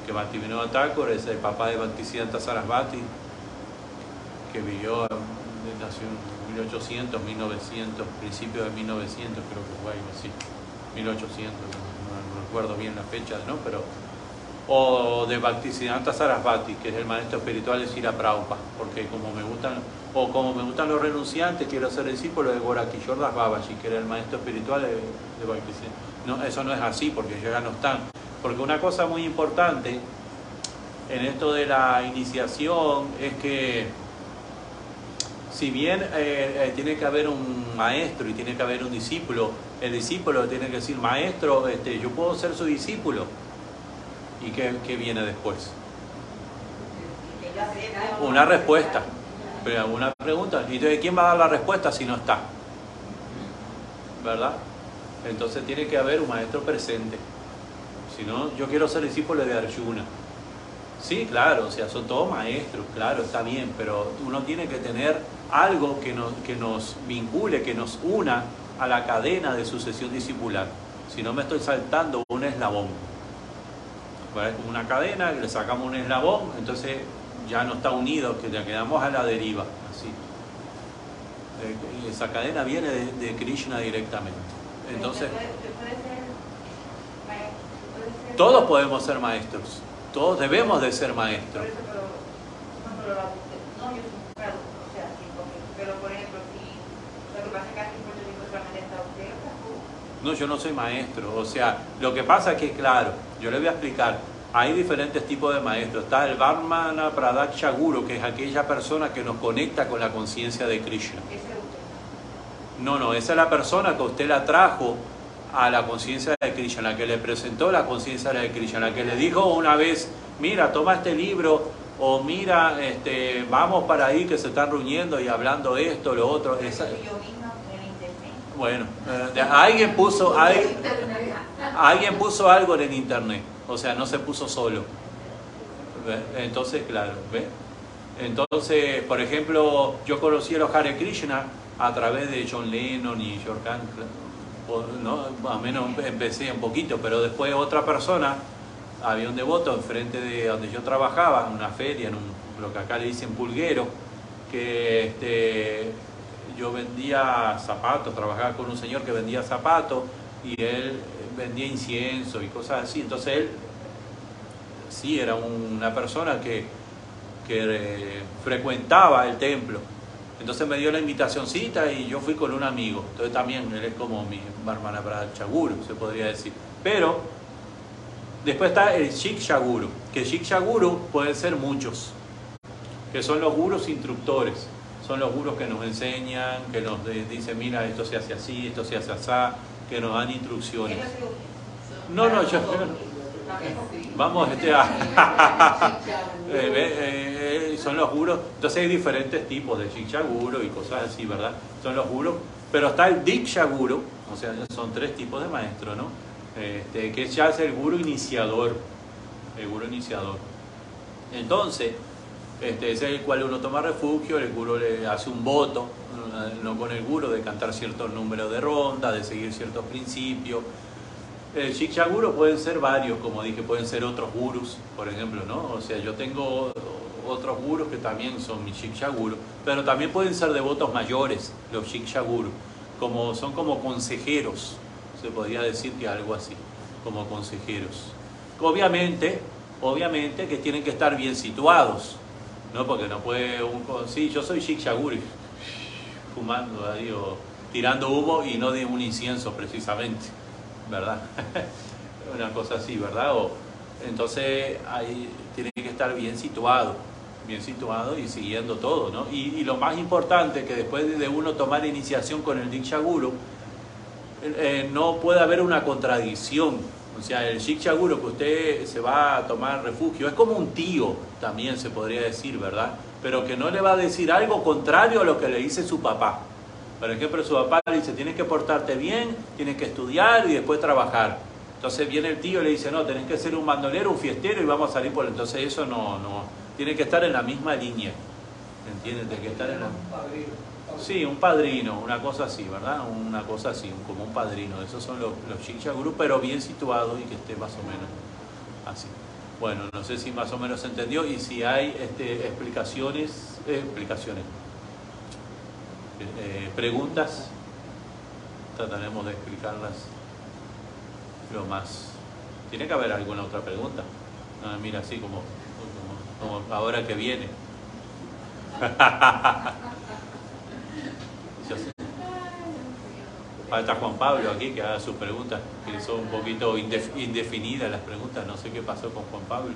[0.05, 2.99] Que Bhaktivinoda Thakur es el papá de Bhaktisiddhanta Sarasvati,
[4.53, 10.31] que vivió, nació en 1800, 1900, principio de 1900 creo que fue algo así.
[10.96, 13.55] 1800, no, recuerdo bien la fecha, ¿no?
[13.59, 13.85] Pero,
[14.66, 19.44] o de Bhaktisiddhanta Sarasvati, que es el maestro espiritual de Sira Prabhupada, porque como me
[19.44, 19.75] gustan,
[20.18, 23.98] o como me gustan los renunciantes, quiero ser discípulo de Gorakishore Das Babaji, que era
[23.98, 26.07] el maestro espiritual de, de Bhaktisiddhanta.
[26.26, 27.98] No, eso no es así, porque ellos ya no están.
[28.40, 30.00] Porque una cosa muy importante
[31.11, 33.88] en esto de la iniciación es que
[35.52, 39.50] si bien eh, eh, tiene que haber un maestro y tiene que haber un discípulo,
[39.83, 43.26] el discípulo tiene que decir, maestro, este, yo puedo ser su discípulo.
[44.42, 45.70] ¿Y qué, qué viene después?
[48.22, 49.02] Una respuesta.
[49.66, 50.64] Pero una pregunta.
[50.70, 52.38] ¿Y entonces quién va a dar la respuesta si no está?
[54.24, 54.52] ¿Verdad?
[55.29, 57.18] Entonces tiene que haber un maestro presente.
[58.16, 60.05] Si no, yo quiero ser discípulo de Arjuna.
[61.02, 65.18] Sí, claro, o sea, son todos maestros, claro, está bien, pero uno tiene que tener
[65.50, 68.44] algo que nos, que nos vincule, que nos una
[68.79, 70.68] a la cadena de sucesión discipular.
[71.12, 72.87] Si no me estoy saltando un eslabón.
[74.68, 76.98] Una cadena, le sacamos un eslabón, entonces
[77.48, 79.64] ya no está unido, que ya quedamos a la deriva.
[79.90, 80.09] Así.
[81.62, 84.38] Eh, esa cadena viene de, de Krishna directamente.
[84.94, 85.30] Entonces,
[88.37, 89.80] todos podemos ser maestros,
[90.12, 91.64] todos debemos de ser maestros.
[100.22, 101.37] No, yo no soy maestro.
[101.37, 104.18] O sea, lo que pasa es que, claro, yo le voy a explicar.
[104.52, 106.04] Hay diferentes tipos de maestros.
[106.04, 110.66] Está el Varmana Pradaksha Guru, que es aquella persona que nos conecta con la conciencia
[110.66, 111.20] de Krishna.
[112.80, 114.96] No, no, esa es la persona que usted la trajo
[115.54, 119.04] a la conciencia de Krishna, la que le presentó la conciencia de Krishna, la que
[119.04, 120.09] le dijo una vez,
[120.40, 125.28] mira, toma este libro, o mira, este, vamos para ahí que se están reuniendo y
[125.28, 126.59] hablando esto, lo otro.
[126.59, 128.32] Esa- Yo misma en el internet.
[128.57, 134.48] Bueno, eh, alguien puso, alguien, puso algo en el internet, o sea, no se puso
[134.48, 134.85] solo.
[136.37, 137.46] Entonces, claro, ¿ve?
[138.21, 141.46] Entonces, por ejemplo, yo conocí a los Hare Krishna
[141.79, 144.04] a través de John Lennon y George Cancel,
[145.02, 145.27] ¿no?
[145.42, 148.37] Más menos empecé un poquito, pero después otra persona,
[149.02, 152.23] había un devoto enfrente de donde yo trabajaba, en una feria, en un,
[152.61, 153.87] lo que acá le dicen pulguero,
[154.50, 155.92] que este,
[156.57, 160.04] yo vendía zapatos, trabajaba con un señor que vendía zapatos
[160.42, 161.00] y él
[161.37, 163.00] vendía incienso y cosas así.
[163.00, 163.48] Entonces él
[164.88, 166.65] sí era una persona que,
[167.46, 169.81] que eh, frecuentaba el templo.
[170.40, 173.04] Entonces me dio la invitacióncita y yo fui con un amigo.
[173.13, 176.52] Entonces también él es como mi Barmana para Chaguru, se podría decir.
[176.83, 177.21] Pero
[178.44, 182.13] después está el Shiksha Guru, que Shiksha Guru pueden ser muchos,
[183.13, 184.69] que son los gurus instructores.
[185.07, 188.85] Son los gurus que nos enseñan, que nos dicen, mira, esto se hace así, esto
[188.85, 189.57] se hace así,
[189.88, 190.98] que nos dan instrucciones.
[192.13, 192.61] No, no, yo...
[194.17, 194.73] Vamos este.
[196.48, 201.27] Eh, eh, eh, son los guros, entonces hay diferentes tipos de Shiksha-guru y cosas así,
[201.27, 201.50] ¿verdad?
[201.83, 202.37] Son los gurus,
[202.71, 204.00] pero está el Diksha-guru,
[204.33, 206.04] o sea, son tres tipos de maestros, ¿no?
[206.57, 208.77] Este, que ya es el guru iniciador,
[209.59, 210.37] el guru iniciador.
[211.33, 211.94] Entonces,
[212.61, 215.87] este, es el cual uno toma refugio, el guru le hace un voto,
[216.63, 220.63] no con el guru, de cantar ciertos números de ronda, de seguir ciertos principios.
[221.54, 225.73] El Shiksha Guru pueden ser varios, como dije, pueden ser otros gurus, por ejemplo, ¿no?
[225.73, 226.73] O sea, yo tengo
[227.27, 231.87] otros gurus que también son mis Shiksha Guru, pero también pueden ser devotos mayores, los
[231.87, 232.50] Shiksha Guru,
[233.00, 234.77] como, son como consejeros,
[235.23, 236.52] se podría decir que algo así,
[237.02, 238.13] como consejeros.
[238.61, 239.40] Obviamente,
[239.81, 242.17] obviamente que tienen que estar bien situados,
[242.77, 242.87] ¿no?
[242.87, 243.83] Porque no puede un...
[244.06, 245.16] Sí, yo soy Shiksha Guru,
[246.35, 246.94] fumando,
[247.72, 250.27] tirando humo y no de un incienso precisamente.
[250.90, 251.18] ¿verdad?
[252.35, 253.37] Una cosa así, ¿verdad?
[253.37, 253.50] O,
[254.06, 256.94] entonces ahí tiene que estar bien situado,
[257.46, 259.27] bien situado y siguiendo todo, ¿no?
[259.33, 263.33] Y, lo más importante que después de uno tomar iniciación con el Diksha Guru,
[264.42, 266.79] eh, no puede haber una contradicción.
[267.19, 270.73] O sea, el Diksha Guru que usted se va a tomar refugio es como un
[270.73, 272.94] tío, también se podría decir, ¿verdad?
[273.23, 276.00] Pero que no le va a decir algo contrario a lo que le dice su
[276.00, 276.40] papá.
[277.00, 280.81] Por ejemplo, su papá le dice, tienes que portarte bien, tienes que estudiar y después
[280.81, 281.38] trabajar.
[281.77, 284.62] Entonces viene el tío y le dice, no, tenés que ser un bandolero, un fiestero
[284.62, 285.27] y vamos a salir por...
[285.27, 286.44] Entonces eso no, no,
[286.77, 288.12] tiene que estar en la misma línea.
[288.90, 289.29] ¿Entiendes?
[289.29, 289.87] Tiene que estar en la...
[290.99, 293.01] Sí, un padrino, una cosa así, ¿verdad?
[293.09, 294.83] Una cosa así, como un padrino.
[294.83, 298.09] Esos son los, los Guru, pero bien situados y que esté más o menos
[298.87, 299.07] así.
[299.61, 303.81] Bueno, no sé si más o menos se entendió y si hay este, explicaciones, eh,
[303.85, 304.44] explicaciones,
[306.38, 307.49] eh, preguntas,
[308.77, 309.92] trataremos de explicarlas
[311.55, 312.09] lo más.
[312.71, 314.03] Tiene que haber alguna otra pregunta.
[314.65, 315.42] Ah, mira, así como,
[316.40, 317.49] como ahora que viene.
[321.69, 321.92] Yo sé.
[323.69, 328.00] Falta Juan Pablo aquí que haga sus preguntas, que son un poquito indef- indefinidas las
[328.00, 328.46] preguntas.
[328.46, 329.73] No sé qué pasó con Juan Pablo.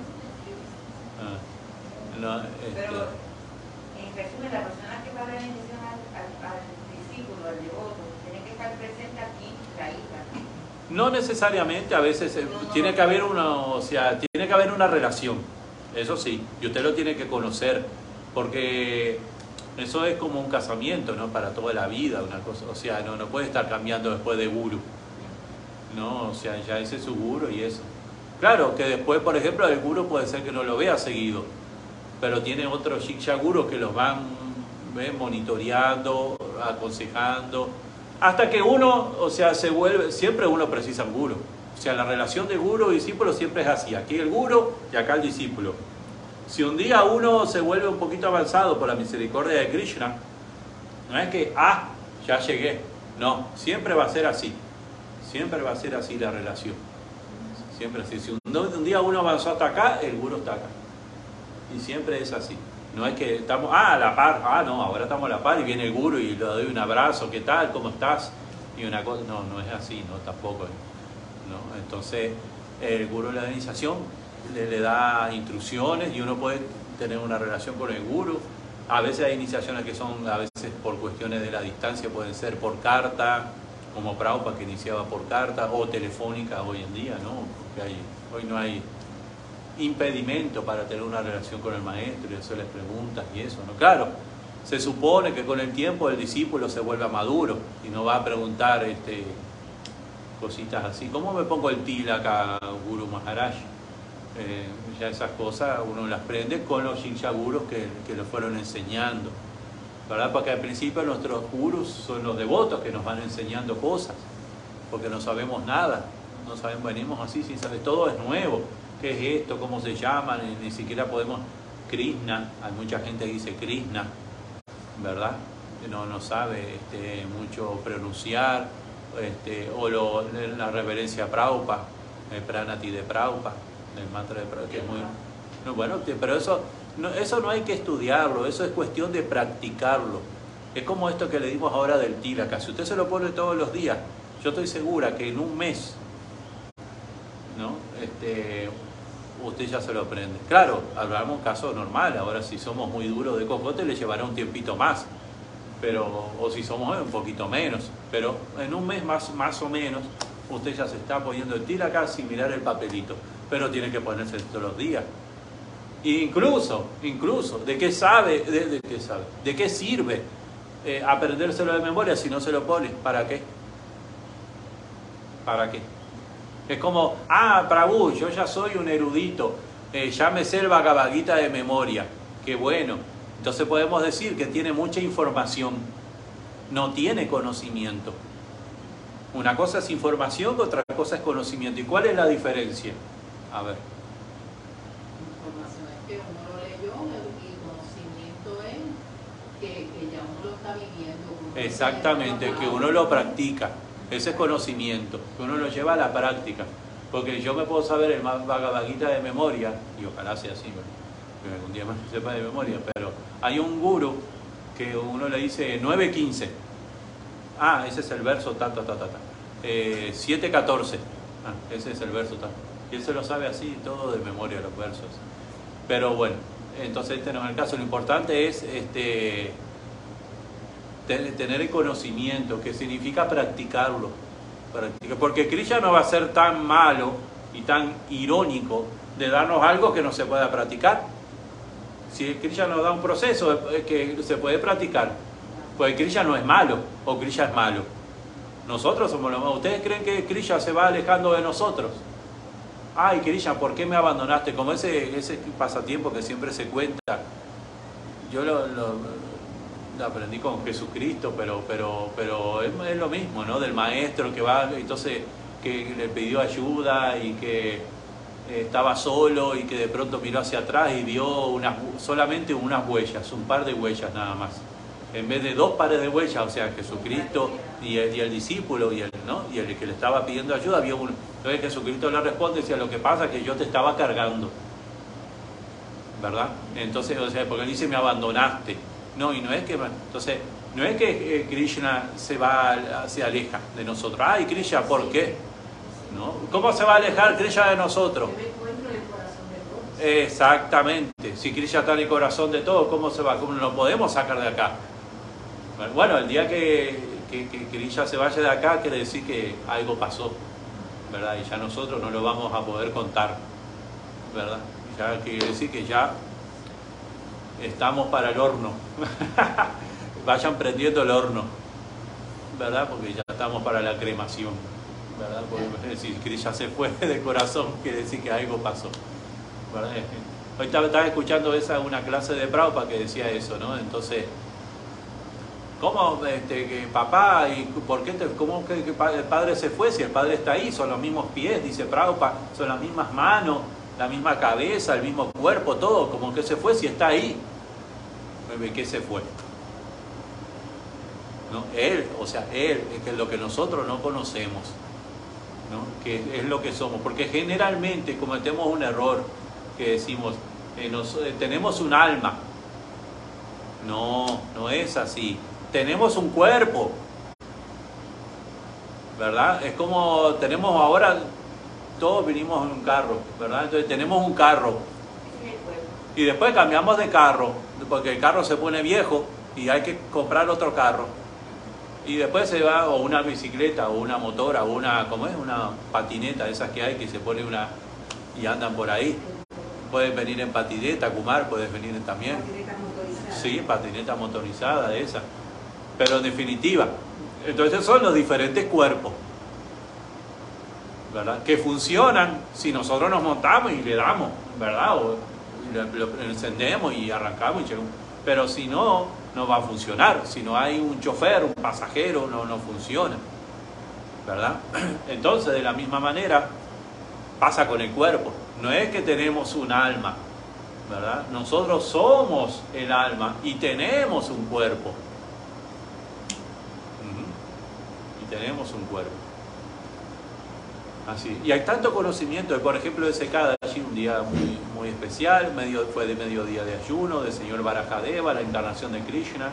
[1.19, 1.37] Ah,
[2.19, 2.93] no, este, Pero,
[3.99, 6.59] en resumen, la persona que va a dar la iniciación al, al, al
[6.97, 10.47] discípulo, al devoto, tiene que estar presente aquí, la hija.
[10.89, 14.87] No necesariamente, a veces eh, tiene que haber una, o sea, tiene que haber una
[14.87, 15.37] relación,
[15.95, 17.85] eso sí, y usted lo tiene que conocer,
[18.33, 19.19] porque
[19.77, 21.27] eso es como un casamiento, ¿no?
[21.27, 24.47] Para toda la vida, una cosa, o sea, no, no puede estar cambiando después de
[24.47, 24.79] guru,
[25.95, 26.29] ¿no?
[26.29, 27.81] O sea, ya ese es su guru y eso.
[28.39, 31.43] Claro, que después, por ejemplo, el guru puede ser que no lo vea seguido,
[32.19, 34.41] pero tiene otros shiksha gurus que los van
[35.17, 37.69] monitoreando, aconsejando,
[38.19, 41.35] hasta que uno, o sea, se vuelve, siempre uno precisa un guru.
[41.77, 43.95] O sea, la relación de guru discípulo siempre es así.
[43.95, 45.73] Aquí el guru y acá el discípulo.
[46.51, 50.17] Si un día uno se vuelve un poquito avanzado por la misericordia de Krishna,
[51.09, 51.87] no es que, ah,
[52.27, 52.81] ya llegué.
[53.17, 54.53] No, siempre va a ser así.
[55.31, 56.75] Siempre va a ser así la relación.
[57.77, 58.19] Siempre así.
[58.19, 60.65] Si un, día uno avanzó hasta acá, el guru está acá.
[61.73, 62.57] Y siempre es así.
[62.97, 65.57] No es que estamos, ah, a la par, ah, no, ahora estamos a la par
[65.61, 67.71] y viene el guru y le doy un abrazo, ¿qué tal?
[67.71, 68.29] ¿Cómo estás?
[68.77, 70.65] Y una cosa, no, no es así, no, tampoco.
[71.47, 71.77] ¿no?
[71.77, 72.33] Entonces,
[72.81, 74.20] el guru de la iniciación
[74.53, 76.59] le, da instrucciones y uno puede
[76.99, 78.39] tener una relación con el guru.
[78.89, 82.57] A veces hay iniciaciones que son, a veces por cuestiones de la distancia, pueden ser
[82.57, 83.51] por carta,
[83.93, 87.45] como Prabhupada que iniciaba por carta, o telefónica hoy en día, ¿no?
[87.75, 87.95] Porque
[88.35, 88.81] hoy no hay
[89.79, 93.73] impedimento para tener una relación con el maestro y hacerle preguntas y eso, ¿no?
[93.73, 94.09] Claro,
[94.63, 98.25] se supone que con el tiempo el discípulo se vuelve maduro y no va a
[98.25, 99.23] preguntar este,
[100.39, 101.07] cositas así.
[101.07, 103.53] ¿Cómo me pongo el tilak a Guru Maharaj?
[104.37, 104.65] Eh,
[104.99, 109.29] ya esas cosas uno las aprende con los Shinshaguros que, que lo fueron enseñando.
[110.09, 110.31] ¿Verdad?
[110.31, 114.15] Porque al principio nuestros gurus son los devotos que nos van enseñando cosas,
[114.89, 116.05] porque no sabemos nada,
[116.47, 118.61] no sabemos, venimos así sin saber, todo es nuevo.
[118.99, 119.57] ¿Qué es esto?
[119.57, 120.37] ¿Cómo se llama?
[120.37, 121.39] Ni, ni siquiera podemos.
[121.89, 124.05] Krishna, hay mucha gente que dice Krishna,
[125.03, 125.31] ¿verdad?
[125.89, 128.67] No, no sabe este, mucho pronunciar,
[129.21, 130.23] este, o lo-
[130.57, 131.85] la reverencia a Prabhupada,
[132.33, 133.55] el pranati de Prabhupada,
[133.97, 134.99] el mantra de muy.
[135.65, 136.61] no, bueno, pero eso
[136.97, 140.19] no, eso no hay que estudiarlo, eso es cuestión de practicarlo.
[140.73, 142.59] Es como esto que le dimos ahora del tilaka.
[142.59, 143.97] Si usted se lo pone todos los días,
[144.43, 145.95] yo estoy segura que en un mes
[147.57, 147.75] ¿no?
[148.01, 148.69] Este,
[149.43, 150.39] usted ya se lo aprende.
[150.47, 154.75] Claro, hablamos caso normal, ahora si somos muy duros de cocote le llevará un tiempito
[154.75, 155.05] más,
[155.79, 160.01] pero, o si somos un poquito menos, pero en un mes más, más o menos
[160.49, 163.15] usted ya se está poniendo el acá sin mirar el papelito,
[163.51, 165.03] pero tiene que ponerse todos los días.
[166.05, 168.39] Incluso, incluso, ¿de qué sabe?
[168.39, 169.23] ¿De, qué sabe?
[169.43, 170.21] ¿De qué sirve
[170.85, 172.87] eh, aprendérselo de memoria si no se lo pone?
[173.03, 173.41] ¿Para qué?
[175.45, 175.81] ¿Para qué?
[176.69, 179.55] Es como, ah, Prabhu, yo ya soy un erudito,
[179.91, 182.05] eh, ya me sé el Bhagavad Gita de memoria.
[182.45, 182.95] Qué bueno.
[183.37, 185.73] Entonces podemos decir que tiene mucha información,
[186.71, 188.13] no tiene conocimiento.
[189.33, 191.81] Una cosa es información, otra cosa es conocimiento.
[191.81, 192.93] ¿Y cuál es la diferencia?
[193.53, 193.75] A ver.
[195.37, 196.93] Información es que uno lo leyó
[197.41, 198.79] y conocimiento es
[199.59, 201.27] que, que ya uno lo está viviendo.
[201.39, 203.71] uno Exactamente, está que uno lo practica.
[204.09, 206.65] Ese es conocimiento, que uno lo lleva a la práctica.
[207.11, 211.53] Porque yo me puedo saber el Bhagavad Gita de memoria, y ojalá sea así, que
[211.53, 214.15] algún día me lo sepa de memoria, pero hay un guru
[214.77, 216.47] que uno le dice 9.15.
[217.59, 219.17] Ah, ese es el verso, ta, ta, ta, ta, ta.
[219.61, 220.97] Eh, 7.14.
[221.45, 222.47] Ah, ese es el verso, ta.
[222.91, 225.05] Y él se lo sabe así, todo de memoria los versos.
[225.87, 226.35] Pero bueno,
[226.81, 227.77] entonces este no es el caso.
[227.77, 229.51] Lo importante es este,
[231.07, 234.09] te- tener el conocimiento, que significa practicarlo.
[234.73, 237.13] Practica- Porque Krishna no va a ser tan malo
[237.53, 238.85] y tan irónico
[239.17, 241.03] de darnos algo que no se pueda practicar.
[242.13, 245.13] Si Krishna nos da un proceso que se puede practicar,
[245.77, 247.83] pues Krishna no es malo o Krishna es malo.
[248.67, 249.55] Nosotros somos los malos.
[249.57, 251.91] ¿Ustedes creen que Krishna se va alejando de nosotros?
[252.93, 254.53] Ay, Krishna, ¿por qué me abandonaste?
[254.53, 257.31] Como ese, ese pasatiempo que siempre se cuenta.
[258.29, 259.21] Yo lo, lo-
[259.97, 263.59] lo aprendí con Jesucristo, pero, pero, pero es, es lo mismo, ¿no?
[263.59, 265.23] Del maestro que va, entonces,
[265.61, 270.59] que le pidió ayuda y que eh, estaba solo y que de pronto miró hacia
[270.59, 274.65] atrás y vio unas, solamente unas huellas, un par de huellas nada más.
[275.13, 277.51] En vez de dos pares de huellas, o sea, Jesucristo
[277.81, 279.43] y el, y el discípulo y el, ¿no?
[279.51, 281.11] y el que le estaba pidiendo ayuda, vio uno.
[281.37, 284.49] Entonces Jesucristo le responde y decía, lo que pasa es que yo te estaba cargando.
[286.21, 286.49] ¿Verdad?
[286.75, 288.77] Entonces, o sea, porque él dice, me abandonaste.
[289.17, 290.37] No, y no es que, entonces,
[290.75, 294.21] no es que eh, Krishna se va, se aleja de nosotros.
[294.23, 295.35] Ay, Krishna, ¿por qué?
[296.15, 296.35] ¿No?
[296.51, 298.29] ¿Cómo se va a alejar Krishna de nosotros?
[299.99, 301.35] Exactamente.
[301.35, 303.37] Si Krishna está en el corazón de todo, ¿cómo se va?
[303.37, 304.71] ¿Cómo lo podemos sacar de acá?
[305.89, 306.95] Bueno, el día que,
[307.31, 310.31] que, se vaya de acá, quiere decir que algo pasó,
[311.11, 311.35] ¿verdad?
[311.43, 313.37] Y ya nosotros no lo vamos a poder contar,
[314.35, 314.59] ¿verdad?
[314.97, 316.13] Ya quiere decir que ya
[317.61, 318.73] estamos para el horno.
[320.25, 321.45] Vayan prendiendo el horno,
[322.59, 322.87] ¿verdad?
[322.87, 324.53] Porque ya estamos para la cremación,
[325.19, 325.41] ¿verdad?
[325.49, 328.89] Porque si Krishna se fue de corazón, quiere decir que algo pasó.
[330.59, 333.77] Hoy estaba, escuchando esa una clase de Prabhupada que decía eso, ¿no?
[333.77, 334.25] Entonces,
[335.81, 340.11] ¿cómo este, papá y por qué te, cómo que, el padre se fue si el
[340.11, 340.71] padre está ahí?
[340.71, 343.57] Son los mismos pies, dice Prabhupada, son las mismas manos,
[343.97, 347.35] la misma cabeza, el mismo cuerpo, todo, como que se fue si está ahí.
[348.59, 349.21] ¿De qué se fue?
[351.51, 351.65] ¿No?
[351.75, 354.61] Él, o sea, él, es que lo que nosotros no conocemos.
[355.71, 356.03] ¿no?
[356.03, 359.23] que es lo que somos, porque generalmente cometemos un error
[359.77, 360.35] que decimos,
[360.77, 362.35] eh, eh, tenemos un alma.
[363.87, 365.39] No, no es así.
[365.71, 366.91] Tenemos un cuerpo,
[369.17, 369.63] ¿verdad?
[369.65, 371.19] Es como tenemos ahora,
[371.99, 373.63] todos vinimos en un carro, ¿verdad?
[373.63, 374.79] Entonces tenemos un carro
[376.15, 377.51] y después cambiamos de carro,
[377.87, 381.05] porque el carro se pone viejo y hay que comprar otro carro.
[382.05, 385.35] Y después se va o una bicicleta o una motora o una, ¿cómo es?
[385.35, 387.69] Una patineta, esas que hay que se pone una
[388.41, 389.17] y andan por ahí.
[389.89, 392.37] Pueden venir en patineta, Kumar, puedes venir también.
[392.37, 393.41] Patineta motorizada.
[393.41, 395.21] Sí, patineta motorizada, esa.
[396.03, 396.87] Pero en definitiva,
[397.45, 399.11] entonces son los diferentes cuerpos,
[401.13, 401.43] ¿verdad?
[401.43, 404.97] Que funcionan si nosotros nos montamos y le damos, ¿verdad?
[404.97, 405.17] O
[405.93, 407.91] lo, encendemos y arrancamos y llegamos.
[408.25, 410.21] Pero si no, no va a funcionar.
[410.23, 413.17] Si no hay un chofer, un pasajero, no, no funciona,
[414.25, 414.55] ¿verdad?
[415.07, 416.47] Entonces, de la misma manera,
[417.39, 418.31] pasa con el cuerpo.
[418.59, 420.15] No es que tenemos un alma,
[420.89, 421.27] ¿verdad?
[421.31, 424.95] Nosotros somos el alma y tenemos un cuerpo.
[427.01, 427.23] Ujú.
[428.20, 429.11] Y tenemos un cuerpo.
[431.07, 431.37] Así.
[431.43, 435.85] Y hay tanto conocimiento, por ejemplo, de secada allí un día muy, muy especial, medio,
[435.93, 439.49] fue de mediodía de ayuno, del señor Barajadeva, la encarnación de Krishna.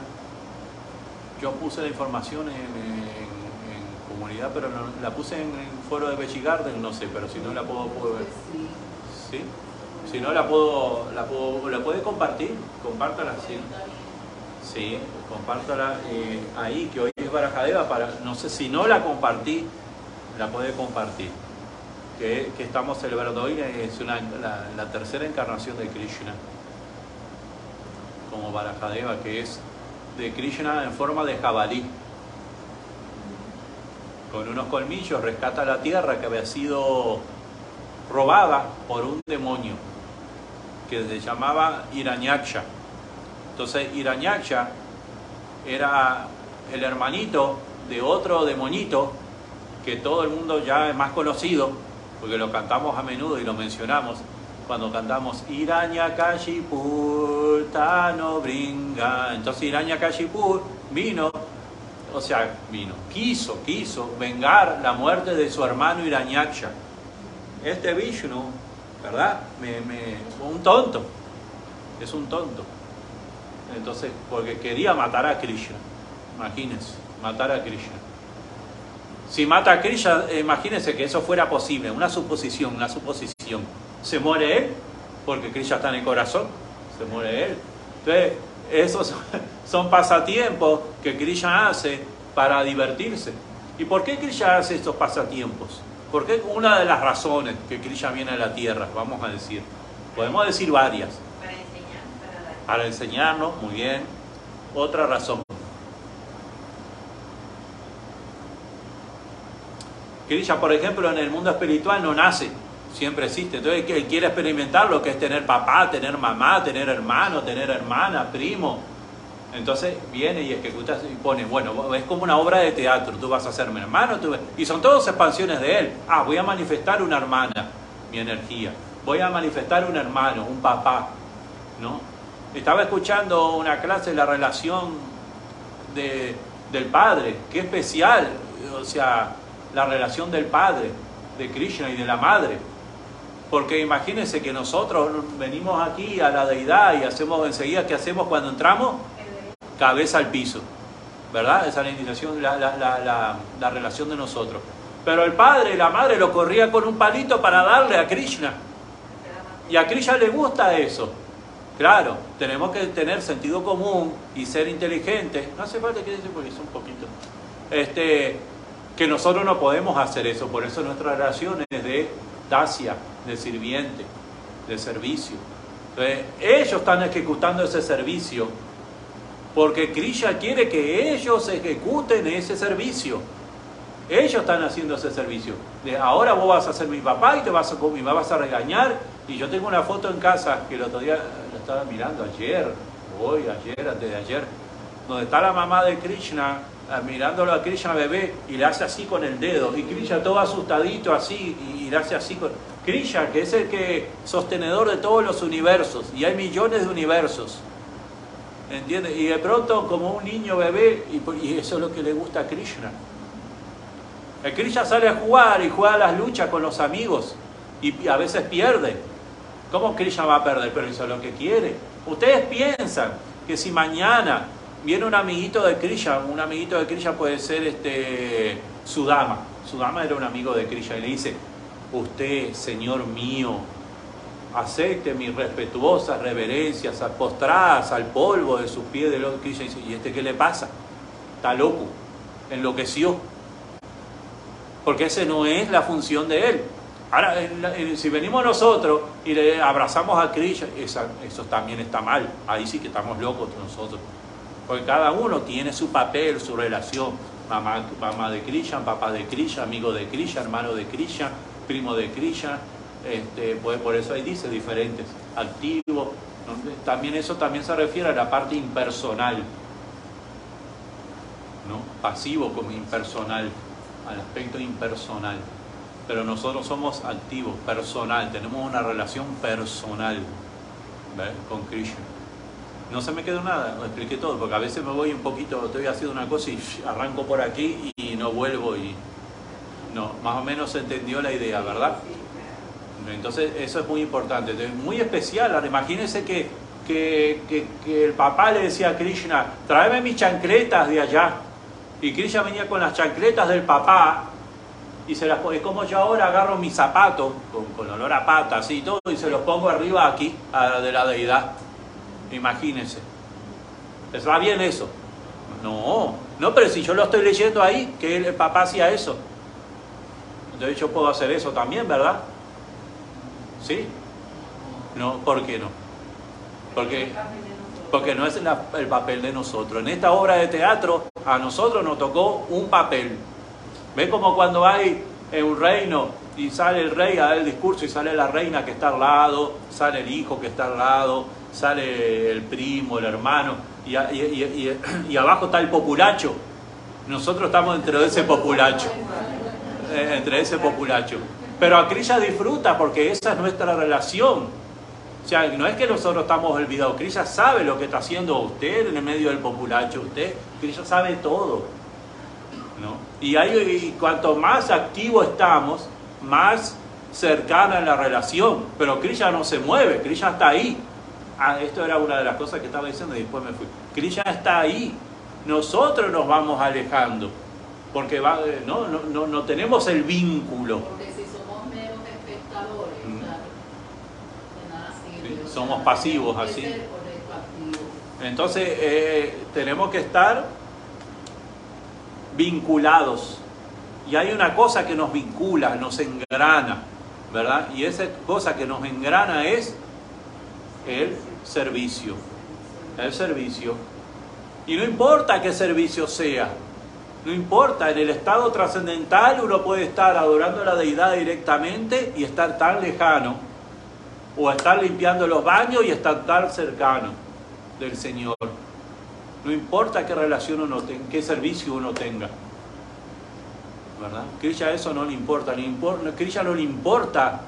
[1.42, 6.08] Yo puse la información en, en- en comunidad, pero no- la puse en el foro
[6.10, 8.26] de Veggie Garden, no sé, pero si no la puedo, puedo ver.
[9.30, 9.40] Sí.
[10.10, 13.58] Si no la puedo, la puedo, la puede compartir, compártala, sí.
[14.72, 14.98] Sí,
[15.30, 17.88] compártala eh, ahí, que hoy es Barajadeva,
[18.22, 19.64] no sé si no la compartí,
[20.38, 21.30] la puede compartir.
[22.18, 24.20] Que, que estamos celebrando hoy es una,
[24.76, 26.34] la, tercera encarnación de Krishna,
[28.30, 29.58] como Barajadeva, que es
[30.18, 31.84] de Krishna en forma de jabalí.
[34.30, 37.20] Con unos colmillos rescata la tierra que había sido
[38.10, 39.74] robada por un demonio
[40.90, 42.64] que se llamaba Irañaksha.
[43.58, 44.68] Entonces Irañaksha
[45.66, 46.28] era
[46.72, 49.10] el hermanito de otro demonito
[49.84, 51.72] que todo el mundo ya es más conocido,
[52.20, 54.18] porque lo cantamos a menudo y lo mencionamos
[54.68, 59.34] cuando cantamos Iranyakashipur Tano Bringa.
[59.34, 61.32] Entonces Iranyakashipur vino,
[62.14, 66.70] o sea, vino, quiso, quiso vengar la muerte de su hermano Iranyaksha.
[67.64, 68.40] Este Vishnu,
[69.02, 69.40] ¿verdad?
[69.60, 69.78] Me,
[70.48, 71.02] un tonto,
[72.00, 72.77] es un tonto.
[73.76, 75.76] Entonces, porque quería matar a Krishna,
[76.36, 77.92] imagínense, matar a Krishna.
[79.30, 83.60] Si mata a Krishna, eh, imagínense que eso fuera posible, una suposición, una suposición.
[84.02, 84.70] Se muere él,
[85.26, 86.46] porque Krishna está en el corazón,
[86.96, 87.56] se muere él.
[87.98, 88.32] Entonces,
[88.72, 89.14] esos
[89.66, 92.00] son pasatiempos que Krishna hace
[92.34, 93.32] para divertirse.
[93.78, 95.82] ¿Y por qué Krishna hace estos pasatiempos?
[96.10, 99.62] Porque una de las razones que Krishna viene a la tierra, vamos a decir,
[100.16, 101.10] podemos decir varias.
[102.68, 104.02] Para enseñarnos, muy bien.
[104.74, 105.42] Otra razón.
[110.28, 112.50] Krishna, por ejemplo, en el mundo espiritual no nace,
[112.92, 113.56] siempre existe.
[113.56, 118.30] Entonces él quiere experimentar lo que es tener papá, tener mamá, tener hermano, tener hermana,
[118.30, 118.80] primo.
[119.54, 123.46] Entonces viene y ejecuta y pone, bueno, es como una obra de teatro, tú vas
[123.46, 124.36] a ser mi hermano, tú...
[124.58, 125.92] y son todas expansiones de él.
[126.06, 127.70] Ah, voy a manifestar una hermana,
[128.12, 128.74] mi energía.
[129.06, 131.08] Voy a manifestar un hermano, un papá,
[131.80, 132.07] ¿no?
[132.54, 134.94] Estaba escuchando una clase de la relación
[135.94, 136.34] de,
[136.72, 138.28] del padre, qué especial,
[138.80, 139.36] o sea,
[139.74, 140.90] la relación del padre,
[141.36, 142.58] de Krishna y de la madre.
[143.50, 148.50] Porque imagínense que nosotros venimos aquí a la deidad y hacemos enseguida, ¿qué hacemos cuando
[148.50, 148.96] entramos?
[149.78, 150.60] Cabeza al piso.
[151.32, 151.68] ¿Verdad?
[151.68, 154.62] Esa es la indicación, la, la, la, la, la relación de nosotros.
[155.04, 158.54] Pero el padre y la madre lo corría con un palito para darle a Krishna.
[159.68, 161.12] Y a Krishna le gusta eso.
[161.78, 165.48] Claro, tenemos que tener sentido común y ser inteligentes.
[165.56, 167.06] No hace falta que dice porque es un poquito.
[167.70, 168.36] Este,
[168.96, 170.48] que nosotros no podemos hacer eso.
[170.48, 172.08] Por eso nuestra relación es de
[172.50, 174.04] dacia, de sirviente,
[174.66, 175.36] de servicio.
[175.90, 178.48] Entonces, ellos están ejecutando ese servicio
[179.54, 183.20] porque Krishna quiere que ellos ejecuten ese servicio.
[184.08, 185.54] Ellos están haciendo ese servicio.
[185.84, 188.38] De ahora vos vas a ser mi papá y te vas a, me vas a
[188.38, 188.98] regañar.
[189.28, 191.18] Y yo tengo una foto en casa que el otro día
[191.52, 192.72] la estaba mirando ayer,
[193.20, 194.44] hoy, ayer, antes de ayer,
[195.06, 196.58] donde está la mamá de Krishna
[197.06, 199.76] mirándolo a Krishna bebé y le hace así con el dedo.
[199.76, 202.50] Y Krishna todo asustadito así y le hace así con...
[202.84, 206.06] Krishna, que es el que sostenedor de todos los universos.
[206.16, 207.58] Y hay millones de universos.
[208.70, 209.14] ¿Entiendes?
[209.16, 212.40] Y de pronto como un niño bebé, y, y eso es lo que le gusta
[212.40, 212.90] a Krishna.
[214.42, 217.34] El Krishna sale a jugar y juega las luchas con los amigos
[217.82, 218.96] y a veces pierde.
[219.70, 220.72] ¿Cómo Krishna va a perder?
[220.72, 221.74] Pero es lo que quiere.
[222.06, 223.12] Ustedes piensan
[223.46, 224.46] que si mañana
[224.84, 229.40] viene un amiguito de Krishna, un amiguito de Krishna puede ser este Sudama.
[229.70, 231.34] Sudama era un amigo de Krishna y le dice,
[231.92, 233.56] usted, Señor mío,
[234.54, 239.64] acepte mis respetuosas reverencias, postradas al polvo de sus pies de los Krishna.
[239.64, 240.70] Y dice, ¿y este qué le pasa?
[241.36, 241.84] Está loco,
[242.50, 243.16] enloqueció.
[244.84, 246.62] Porque esa no es la función de él.
[247.10, 247.36] Ahora,
[247.96, 252.28] si venimos nosotros y le abrazamos a Krishna, eso también está mal.
[252.46, 253.98] Ahí sí que estamos locos nosotros.
[254.66, 257.12] Porque cada uno tiene su papel, su relación.
[257.48, 261.30] Mamá, mamá de Krishna, papá de Krishna, amigo de Krishna, hermano de Krishna,
[261.66, 262.58] primo de Krishna.
[263.10, 266.12] Este, pues por eso ahí dice diferentes, activo.
[266.84, 269.36] También eso también se refiere a la parte impersonal.
[271.68, 271.80] ¿no?
[272.02, 273.48] Pasivo como impersonal,
[274.06, 275.38] al aspecto impersonal.
[276.08, 280.18] Pero nosotros somos activos, personal, tenemos una relación personal
[281.50, 282.00] con Krishna.
[282.90, 285.66] No se me quedó nada, lo expliqué todo, porque a veces me voy un poquito,
[285.66, 288.94] estoy haciendo una cosa y arranco por aquí y no vuelvo y
[289.94, 291.98] no, más o menos se entendió la idea, ¿verdad?
[293.12, 296.48] Entonces eso es muy importante, muy especial, imagínense que,
[296.86, 301.34] que, que, que el papá le decía a Krishna, tráeme mis chancletas de allá,
[302.00, 304.30] y Krishna venía con las chancletas del papá
[305.08, 308.70] y se las es como yo ahora agarro mis zapatos con, con olor a patas
[308.70, 311.52] y todo y se los pongo arriba aquí a, de la deidad
[312.30, 312.98] Imagínense.
[314.12, 314.88] ¿Está bien eso?
[315.62, 319.16] No, no, pero si yo lo estoy leyendo ahí, que el papá hacía eso.
[320.52, 322.20] Entonces yo puedo hacer eso también, ¿verdad?
[323.62, 323.86] ¿Sí?
[324.96, 325.68] No, ¿por qué no?
[326.74, 327.12] Porque,
[327.90, 329.82] porque no es el papel de nosotros.
[329.82, 333.18] En esta obra de teatro a nosotros nos tocó un papel.
[333.98, 337.84] ¿Ve como cuando hay en un reino y sale el rey a dar el discurso
[337.84, 341.24] y sale la reina que está al lado, sale el hijo que está al lado,
[341.52, 344.08] sale el primo, el hermano y, a-
[345.20, 346.32] abajo está el populacho?
[347.08, 348.86] Nosotros estamos dentro de ese populacho
[349.92, 351.16] eh, entre ese populacho.
[351.58, 354.44] Pero Acrilla disfruta porque esa es nuestra relación.
[355.24, 356.94] O sea, no es que nosotros estamos olvidados.
[356.96, 360.02] Crilla sabe lo que está haciendo usted en el medio del populacho.
[360.02, 361.77] Usted, Crilla sabe todo.
[363.20, 365.88] Y, hay, y cuanto más activo estamos,
[366.22, 366.76] más
[367.12, 368.64] cercana es la relación.
[368.78, 370.76] Pero Crilla no se mueve, Crilla está ahí.
[371.38, 373.66] Ah, esto era una de las cosas que estaba diciendo y después me fui.
[373.94, 374.94] Crilla está ahí.
[375.46, 377.30] Nosotros nos vamos alejando.
[377.92, 380.80] Porque va, no, no, no, no tenemos el vínculo.
[380.80, 383.20] Porque si somos meros espectadores, Mm.
[384.70, 385.28] nada sirve.
[385.46, 386.66] Sí, somos pasivos, así.
[388.22, 390.44] Entonces eh, tenemos que estar
[392.38, 393.38] vinculados.
[394.10, 396.84] Y hay una cosa que nos vincula, nos engrana,
[397.34, 397.68] ¿verdad?
[397.74, 399.74] Y esa cosa que nos engrana es
[400.86, 401.14] el
[401.44, 402.14] servicio.
[402.96, 403.74] El servicio.
[404.66, 406.48] Y no importa qué servicio sea,
[407.24, 412.24] no importa, en el estado trascendental uno puede estar adorando a la deidad directamente y
[412.24, 413.36] estar tan lejano,
[414.36, 417.10] o estar limpiando los baños y estar tan cercano
[417.80, 418.36] del Señor.
[419.44, 422.28] No importa qué relación uno tenga, qué servicio uno tenga.
[424.00, 424.24] ¿Verdad?
[424.40, 427.40] Krishna eso no le importa, le impor- Krishna no le importa.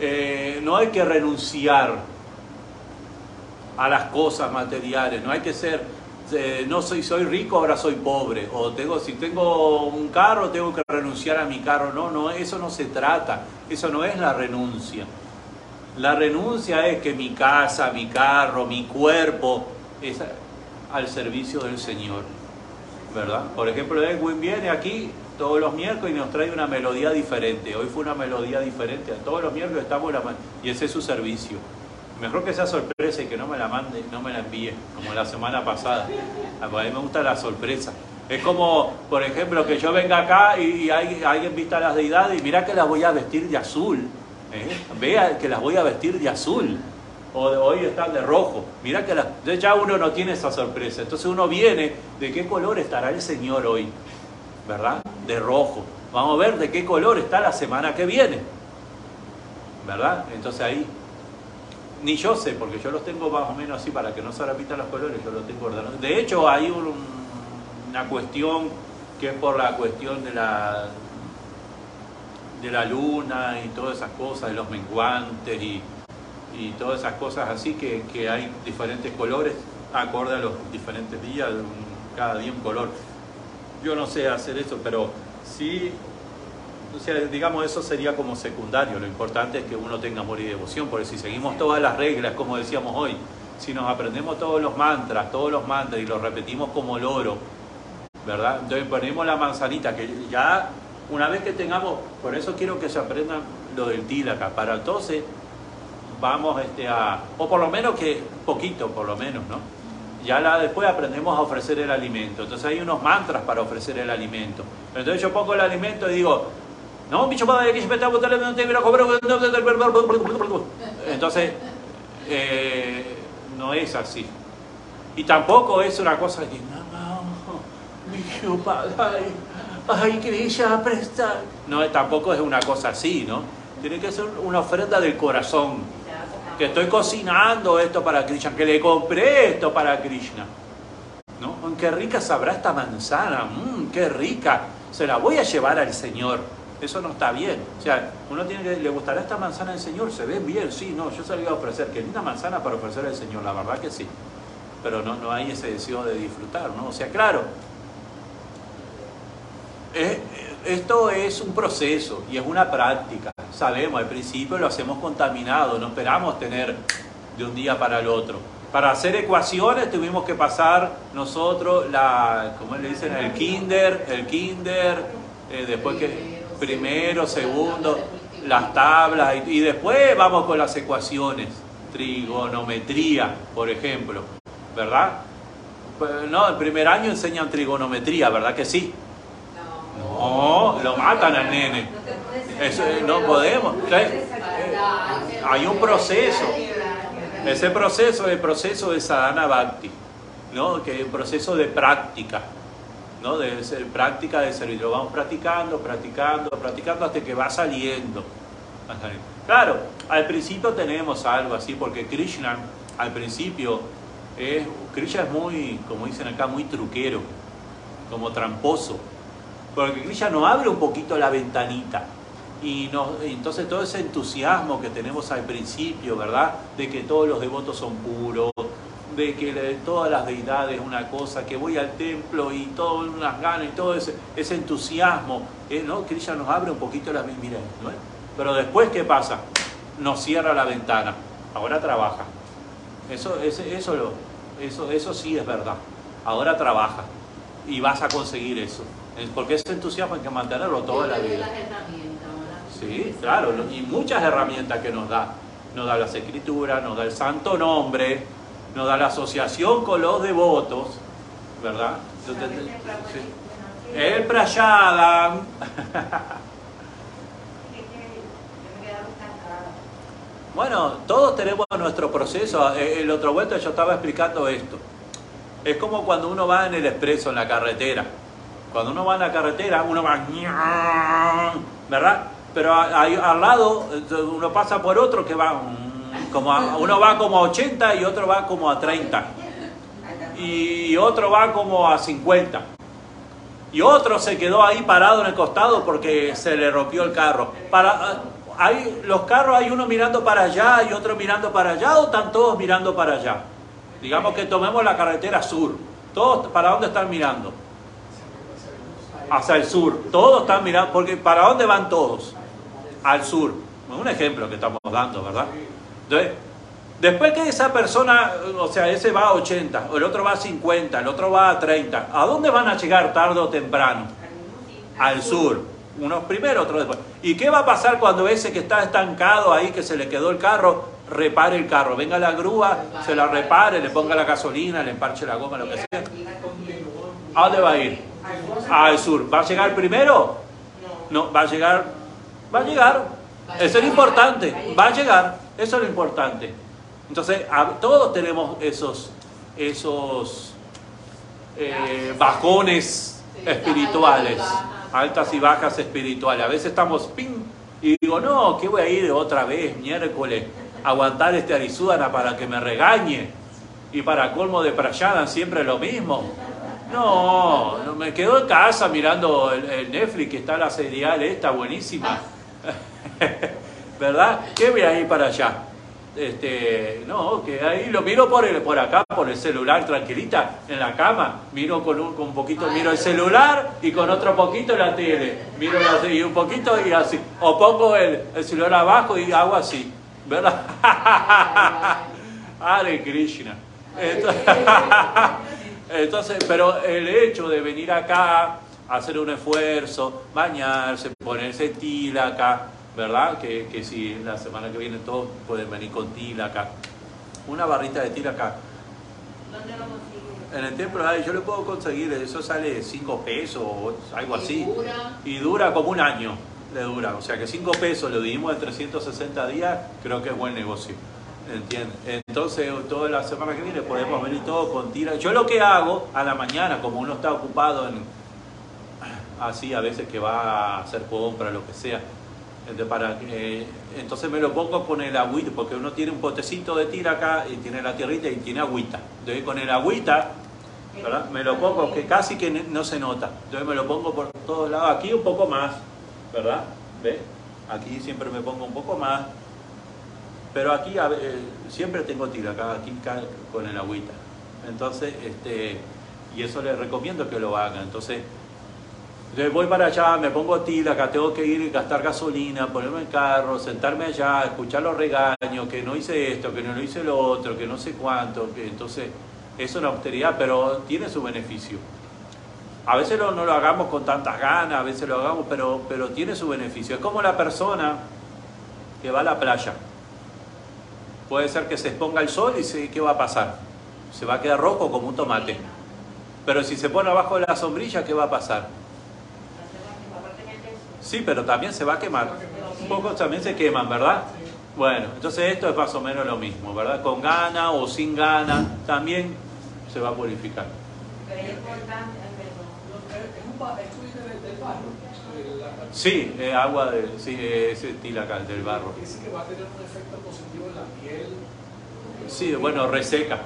[0.00, 1.96] eh, no hay que renunciar
[3.76, 5.82] a las cosas materiales, no hay que ser,
[6.32, 10.72] eh, no soy, soy rico, ahora soy pobre, o tengo, si tengo un carro, tengo
[10.72, 11.92] que renunciar a mi carro.
[11.92, 15.04] No, no, eso no se trata, eso no es la renuncia.
[15.96, 19.66] La renuncia es que mi casa, mi carro, mi cuerpo
[20.92, 22.22] al servicio del Señor.
[23.14, 23.44] ¿Verdad?
[23.56, 27.74] Por ejemplo, Edwin viene aquí todos los miércoles y nos trae una melodía diferente.
[27.74, 29.12] Hoy fue una melodía diferente.
[29.24, 30.22] Todos los miércoles estamos la
[30.62, 31.58] y ese es su servicio.
[32.20, 35.14] Mejor que sea sorpresa y que no me la mande, no me la envíe, como
[35.14, 36.08] la semana pasada.
[36.60, 37.92] A mí me gusta la sorpresa.
[38.28, 42.42] Es como, por ejemplo, que yo venga acá y, y alguien vista las deidades y
[42.42, 44.08] mira que las voy a vestir de azul.
[44.52, 44.68] ¿eh?
[45.00, 46.76] Vea que las voy a vestir de azul.
[47.40, 48.64] O de- hoy están de rojo.
[48.82, 51.02] Mira que entonces ya uno no tiene esa sorpresa.
[51.02, 53.88] Entonces uno viene de qué color estará el Señor hoy.
[54.66, 55.02] ¿Verdad?
[55.26, 55.84] De rojo.
[56.12, 58.40] Vamos a ver de qué color está la semana que viene.
[59.86, 60.24] ¿Verdad?
[60.34, 60.84] Entonces ahí
[62.02, 64.44] ni yo sé, porque yo los tengo más o menos así para que no se
[64.44, 66.00] repitan los colores, yo los tengo ordenados.
[66.00, 66.94] De hecho, hay un-
[67.90, 68.68] una cuestión
[69.20, 70.86] que es por la cuestión de la
[72.62, 75.80] de la luna y todas esas cosas, de los menguantes y,
[76.58, 79.54] y todas esas cosas así, que, que hay diferentes colores
[79.92, 81.48] acorde a los diferentes días,
[82.16, 82.88] cada día un color.
[83.82, 85.10] Yo no sé hacer eso, pero
[85.44, 85.92] sí
[86.96, 88.98] o sea, digamos, eso sería como secundario.
[88.98, 92.32] Lo importante es que uno tenga amor y devoción, porque si seguimos todas las reglas,
[92.32, 93.14] como decíamos hoy,
[93.58, 97.36] si nos aprendemos todos los mantras, todos los mantras y los repetimos como loro,
[98.26, 98.60] ¿verdad?
[98.62, 100.70] Entonces ponemos la manzanita, que ya
[101.10, 103.40] una vez que tengamos, por eso quiero que se aprendan
[103.76, 105.22] lo del tílaca, para entonces
[106.20, 109.58] vamos este, a, o por lo menos que, poquito por lo menos, ¿no?
[110.24, 112.42] Ya la, después aprendemos a ofrecer el alimento.
[112.42, 114.64] Entonces hay unos mantras para ofrecer el alimento.
[114.94, 116.46] Entonces yo pongo el alimento y digo,
[117.10, 117.78] no, bicho padre, que
[121.06, 121.52] Entonces,
[122.28, 123.16] eh,
[123.56, 124.26] no es así.
[125.16, 127.22] Y tampoco es una cosa que, no,
[128.12, 129.24] bicho padre,
[129.88, 131.36] ay, que ella presta.
[131.68, 133.42] No, tampoco es una cosa así, ¿no?
[133.80, 135.97] Tiene que ser una ofrenda del corazón
[136.58, 140.44] que estoy cocinando esto para Krishna, que le compré esto para Krishna.
[141.40, 141.68] ¿No?
[141.68, 145.94] Mm, Qué rica sabrá esta manzana, mmm, qué rica, se la voy a llevar al
[145.94, 146.40] Señor.
[146.80, 147.60] Eso no está bien.
[147.78, 150.12] O sea, uno tiene que, ¿le gustará esta manzana al Señor?
[150.12, 150.70] ¿Se ven bien?
[150.70, 151.88] Sí, no, yo iba a ofrecer.
[151.88, 154.06] Qué linda manzana para ofrecer al Señor, la verdad que sí.
[154.82, 156.88] Pero no, no hay ese deseo de disfrutar, ¿no?
[156.88, 157.42] O sea, claro,
[159.98, 160.20] eh,
[160.64, 163.32] esto es un proceso y es una práctica.
[163.52, 166.76] Sabemos, al principio lo hacemos contaminado, no esperamos tener
[167.36, 168.38] de un día para el otro.
[168.70, 173.16] Para hacer ecuaciones tuvimos que pasar nosotros la, ¿cómo le dicen?
[173.16, 175.06] El kinder, el kinder,
[175.50, 177.98] eh, después que primero, segundo,
[178.46, 181.48] las tablas y, después vamos con las ecuaciones,
[181.92, 184.22] trigonometría, por ejemplo,
[184.76, 185.22] ¿verdad?
[185.98, 188.92] Pues, No, el primer año enseñan trigonometría, ¿verdad que sí?
[189.98, 191.88] No, lo matan al nene.
[192.60, 193.74] Eso, eh, no podemos.
[193.90, 194.26] Eh,
[195.48, 196.44] hay un proceso.
[197.46, 199.90] Ese proceso es el proceso de sadhana bhakti,
[200.52, 200.82] ¿no?
[200.82, 202.42] que es un proceso de práctica,
[203.22, 203.38] ¿no?
[203.38, 204.80] de ser- práctica de servir.
[204.80, 208.24] Lo vamos practicando, practicando, practicando hasta que va saliendo.
[209.46, 209.76] Claro,
[210.08, 212.56] al principio tenemos algo así, porque Krishna,
[212.98, 213.80] al principio,
[214.36, 217.20] es, Krishna es muy, como dicen acá, muy truquero,
[218.10, 218.98] como tramposo.
[219.78, 222.02] Porque Krishna nos abre un poquito la ventanita.
[222.60, 222.90] Y,
[223.22, 226.54] entonces todo ese entusiasmo que tenemos al principio, ¿verdad?
[226.76, 228.50] De que todos los devotos son puros,
[229.14, 233.68] de que todas las deidades una cosa, que voy al templo y todo unas ganas
[233.68, 235.84] y todo ese, entusiasmo, ¿eh?
[235.86, 236.02] ¿no?
[236.02, 237.90] Krishna nos abre un poquito la mira, ¿no?
[238.36, 239.38] Pero después, ¿qué pasa?
[240.00, 241.14] Nos cierra la ventana.
[241.54, 242.24] Ahora trabaja.
[243.08, 245.76] Eso, eso sí es verdad.
[246.24, 247.04] Ahora trabaja
[247.68, 248.82] y vas a conseguir eso.
[249.34, 251.38] Porque ese entusiasmo hay que mantenerlo toda la vida.
[251.38, 252.60] Las herramientas ahora.
[252.78, 255.34] Sí, claro, y muchas herramientas que nos da.
[255.74, 258.24] Nos da las escrituras, nos da el santo nombre,
[258.74, 260.98] nos da la asociación con los devotos,
[261.62, 261.98] ¿verdad?
[262.26, 262.58] Entonces,
[263.12, 263.20] sí.
[263.94, 265.40] El prayadam,
[270.58, 272.74] Bueno, todos tenemos nuestro proceso.
[272.74, 274.76] Eh, El otro vuelto yo estaba explicando esto.
[275.64, 278.04] Es como cuando uno va en el expreso, en la carretera.
[278.72, 280.18] Cuando uno va en la carretera, uno va...
[281.88, 282.22] ¿Verdad?
[282.54, 285.54] Pero a- ahí al lado eh, uno pasa por otro que va...
[285.54, 289.24] mm, Como a- uno va como a 80 y otro va como a 30.
[290.38, 292.60] Y otro va como a 50.
[293.72, 297.52] Y otro se quedó ahí parado en el costado porque se le rompió el carro.
[297.70, 298.20] Para,
[298.58, 302.32] hay, los carros hay uno mirando para allá y otro mirando para allá o están
[302.32, 303.36] todos mirando para allá.
[304.00, 305.72] Digamos que tomemos la carretera sur.
[306.14, 307.52] Todos, ¿para dónde están mirando?
[309.30, 310.10] Hacia el sur.
[310.10, 312.34] Todos están mirando, porque ¿para dónde van todos?
[313.02, 313.52] Al sur.
[313.90, 315.46] Un ejemplo que estamos dando, ¿verdad?
[316.04, 316.32] Entonces,
[317.00, 321.00] después que esa persona, o sea, ese va a 80, el otro va a 50,
[321.00, 324.06] el otro va a 30, ¿a dónde van a llegar tarde o temprano?
[324.98, 325.62] Al sur.
[326.00, 326.98] Unos primero, otros después.
[327.22, 330.30] ¿Y qué va a pasar cuando ese que está estancado ahí, que se le quedó
[330.30, 331.96] el carro, repare el carro?
[331.96, 335.68] Venga la grúa, se la repare, le ponga la gasolina, le emparche la goma, lo
[335.68, 336.04] que sea.
[337.34, 338.00] ¿A dónde va a ir?
[338.70, 339.32] Al sur.
[339.32, 340.36] ¿Va a llegar primero?
[341.10, 341.84] No, va a llegar.
[342.54, 343.06] Va a llegar.
[343.58, 344.74] Eso es lo importante.
[344.78, 345.38] Va a llegar.
[345.56, 346.52] Eso es lo importante.
[347.08, 349.10] Entonces, a- todos tenemos esos,
[349.56, 350.52] esos
[351.56, 354.38] eh, bajones espirituales,
[354.92, 356.44] altas y bajas espirituales.
[356.44, 357.42] A veces estamos ping
[357.82, 360.44] y digo, no, que voy a ir otra vez miércoles
[360.84, 363.30] a aguantar este Arizudana para que me regañe.
[363.90, 366.22] Y para colmo de Prayadan siempre lo mismo.
[366.92, 371.50] No, no, me quedo en casa mirando el, el Netflix, que está la serial esta
[371.50, 372.20] buenísima.
[374.00, 374.40] ¿Verdad?
[374.54, 375.64] ¿Qué voy a ir para allá?
[376.16, 380.80] Este, no, que ahí lo miro por, el, por acá, por el celular, tranquilita, en
[380.80, 381.42] la cama.
[381.52, 385.38] Miro con un, con un poquito, miro el celular y con otro poquito la tele.
[385.58, 387.20] Miro tele y un poquito y así.
[387.40, 389.92] O pongo el, el celular abajo y hago así.
[390.26, 390.62] ¿Verdad?
[392.60, 393.54] Hare Krishna.
[393.96, 394.42] Entonces,
[395.90, 402.66] entonces, pero el hecho de venir acá, hacer un esfuerzo, bañarse, ponerse tilaka,
[402.96, 403.38] ¿verdad?
[403.38, 406.68] Que, que si la semana que viene todos pueden venir con tilaka.
[407.46, 408.56] Una barrita de tilaka.
[409.52, 410.28] ¿Dónde lo consigue?
[410.58, 414.62] En el templo ay, yo le puedo conseguir, eso sale 5 pesos o algo así.
[414.62, 415.18] Y dura.
[415.24, 416.36] Y dura como un año,
[416.74, 417.16] le dura.
[417.16, 420.94] O sea que 5 pesos lo dividimos en 360 días, creo que es buen negocio.
[421.52, 421.96] ¿Entiendes?
[422.28, 425.14] Entonces, toda la semana que viene podemos venir todos con tira.
[425.16, 428.02] Yo lo que hago a la mañana, como uno está ocupado en
[429.40, 432.00] así, a veces que va a hacer compras, lo que sea,
[432.62, 436.74] entonces, para que- entonces me lo pongo con el agüita, porque uno tiene un potecito
[436.74, 438.98] de tira acá y tiene la tierrita y tiene agüita.
[439.20, 440.32] Entonces, con el agüita,
[441.32, 443.30] me lo pongo que casi que no se nota.
[443.44, 444.90] Entonces, me lo pongo por todos lados.
[444.98, 445.76] Aquí un poco más,
[446.32, 446.64] ¿verdad?
[447.02, 447.20] ¿Ve?
[447.70, 449.22] Aquí siempre me pongo un poco más.
[450.54, 451.38] Pero aquí eh,
[451.68, 452.92] siempre tengo tira acá, aquí
[453.52, 454.12] con el agüita.
[454.68, 455.78] Entonces, este,
[456.36, 457.82] y eso les recomiendo que lo hagan.
[457.82, 458.22] Entonces,
[459.52, 463.58] voy para allá, me pongo tila, acá tengo que ir gastar gasolina, ponerme el carro,
[463.58, 467.56] sentarme allá, escuchar los regaños, que no hice esto, que no lo hice lo otro,
[467.56, 469.10] que no sé cuánto, que entonces
[469.56, 471.78] es una austeridad, pero tiene su beneficio.
[472.86, 476.08] A veces no, no lo hagamos con tantas ganas, a veces lo hagamos, pero, pero
[476.08, 476.96] tiene su beneficio.
[476.96, 477.96] Es como la persona
[479.02, 479.74] que va a la playa.
[481.28, 483.56] Puede ser que se exponga el sol y se, ¿qué va a pasar?
[484.12, 485.56] Se va a quedar rojo como un tomate.
[486.46, 488.68] Pero si se pone abajo de la sombrilla, ¿qué va a pasar?
[491.02, 492.32] Sí, pero también se va a quemar.
[492.80, 494.22] Un poco también se queman, ¿verdad?
[494.76, 497.02] Bueno, entonces esto es más o menos lo mismo, ¿verdad?
[497.02, 499.34] Con gana o sin gana, también
[499.92, 500.66] se va a purificar.
[501.28, 502.18] Pero es importante,
[505.92, 508.92] Sí, eh, agua de, sí, ese tilacal del barro.
[509.00, 511.28] Dice que va a tener un efecto positivo en la piel.
[512.28, 513.40] Sí, bueno, reseca.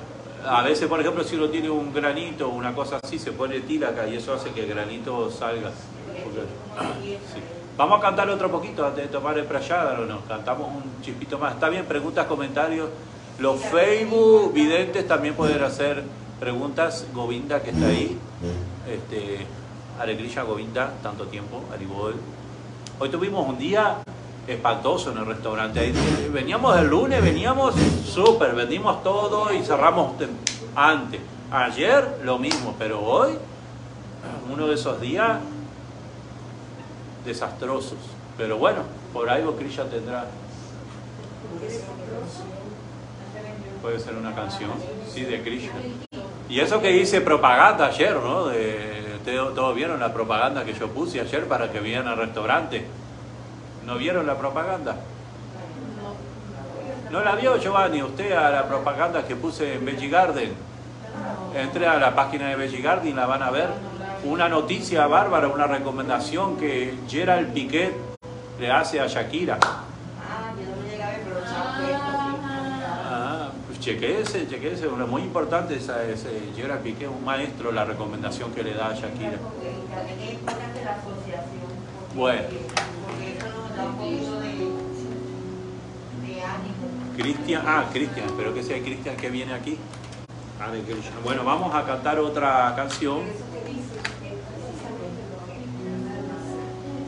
[0.45, 3.61] A veces, por ejemplo, si uno tiene un granito o una cosa así, se pone
[3.61, 5.71] tilaca y eso hace que el granito salga.
[6.25, 6.41] Porque-
[7.33, 7.41] sí.
[7.77, 10.21] Vamos a cantar otro poquito antes de tomar el prayada o no.
[10.27, 11.55] Cantamos un chispito más.
[11.55, 12.89] Está bien, preguntas, comentarios.
[13.39, 16.03] Los Facebook videntes también pueden hacer
[16.39, 17.07] preguntas.
[17.15, 18.19] Govinda que está ahí.
[18.91, 19.47] Este,
[20.03, 22.17] Alegría Govinda, tanto tiempo, Aribol.
[22.99, 23.99] Hoy tuvimos un día
[24.49, 25.93] espantoso en el restaurante.
[26.33, 30.15] Veníamos el lunes, veníamos súper, vendimos todo y cerramos
[30.75, 31.21] antes.
[31.53, 33.35] Ayer lo mismo, pero hoy,
[34.53, 35.39] uno de esos días
[37.25, 37.99] desastrosos.
[38.37, 38.81] Pero bueno,
[39.13, 40.27] por algo Krishna tendrá.
[43.81, 44.73] Puede ser una canción,
[45.09, 45.75] sí, de Krishna.
[46.49, 48.47] Y eso que hice propaganda ayer, ¿no?
[48.47, 48.92] De,
[49.23, 52.85] ustedes todos vieron la propaganda que yo puse ayer para que vinieran al restaurante.
[53.87, 54.97] ¿No vieron la propaganda?
[57.09, 60.53] ¿No la vio Giovanni usted a la propaganda que puse en Veggie Garden?
[61.55, 63.69] Entre a la página de Veggie Garden la van a ver.
[64.25, 67.95] Una noticia bárbara, una recomendación que Gerald Piquet
[68.59, 69.59] le hace a Shakira.
[69.63, 72.03] Ah, yo no me llegué a ver, pero lo estaba puesto.
[73.05, 78.63] Ah, pues chequeese, chequeese, muy importante esa, ese Gerald Piqué, un maestro, la recomendación que
[78.63, 79.39] le da a Shakira.
[82.15, 82.43] Bueno.
[87.17, 89.77] Cristian, ah, Cristian, espero que sea Cristian que viene aquí.
[90.87, 91.17] Krishna.
[91.25, 93.23] Bueno, vamos a cantar otra canción.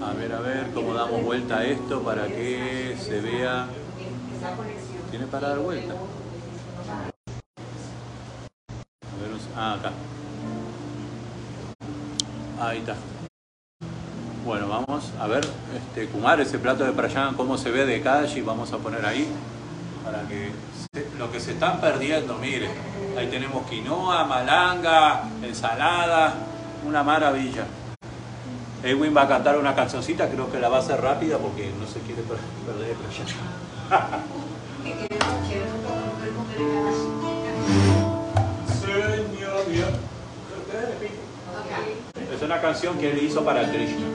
[0.03, 3.68] A ver, a ver cómo damos vuelta a esto para que se vea.
[5.11, 5.95] ¿Tiene para dar vuelta?
[5.95, 5.97] A
[9.22, 9.91] ver, un- ah, acá.
[12.61, 12.95] Ahí está.
[14.45, 15.45] Bueno, vamos a ver,
[15.75, 19.27] este, Kumar, ese plato de Prayan, cómo se ve de calle, vamos a poner ahí
[20.05, 20.51] para que
[20.93, 22.69] se- lo que se están perdiendo, mire,
[23.19, 26.35] ahí tenemos quinoa, malanga, ensalada,
[26.87, 27.65] una maravilla.
[28.83, 31.87] Edwin va a cantar una cancioncita, creo que la va a hacer rápida porque no
[31.87, 32.37] se quiere per-
[32.67, 33.27] perder el Prayan.
[42.33, 44.07] Es una canción que él hizo para Krishna.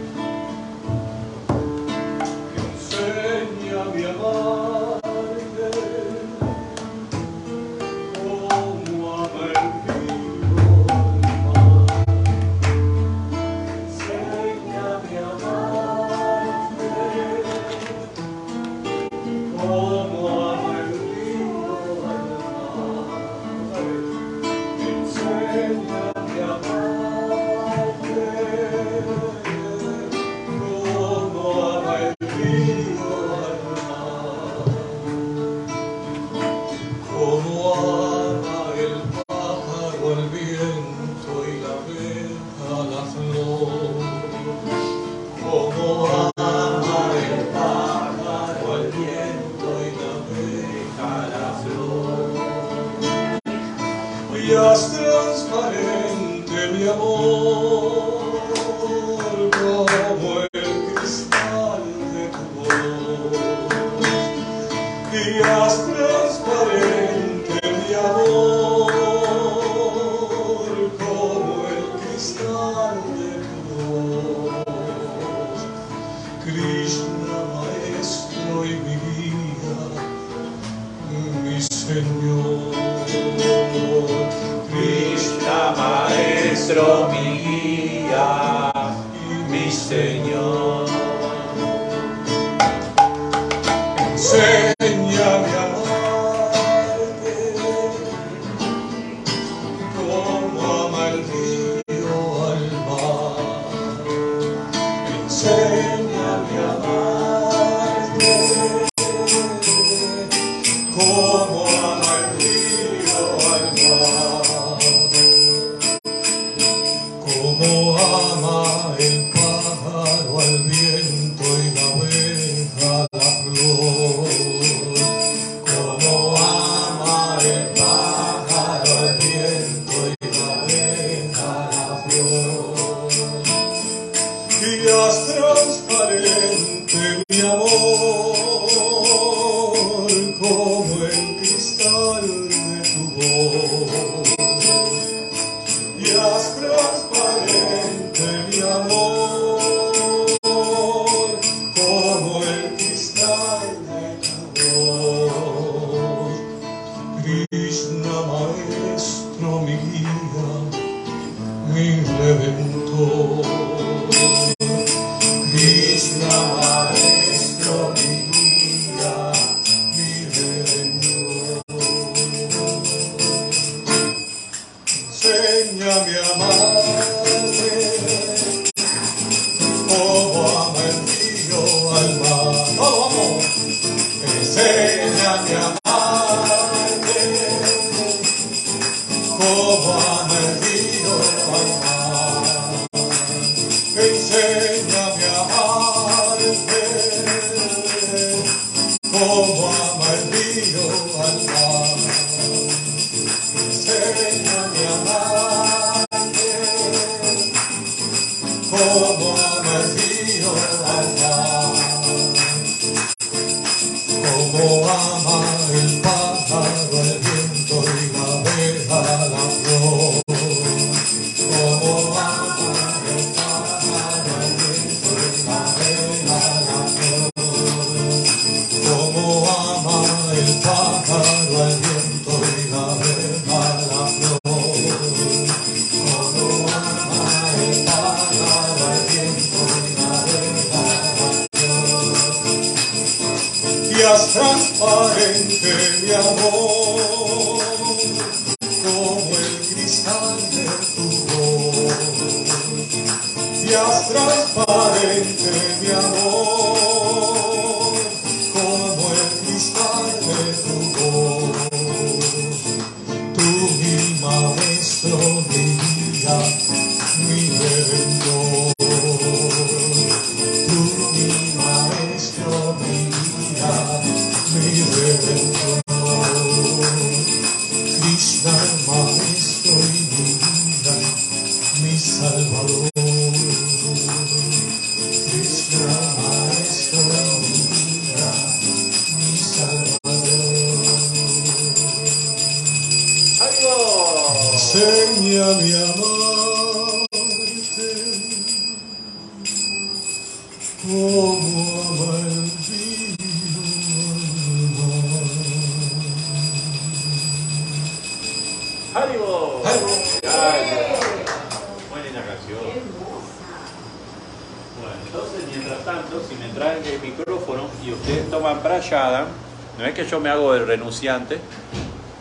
[320.10, 321.40] Yo me hago el renunciante,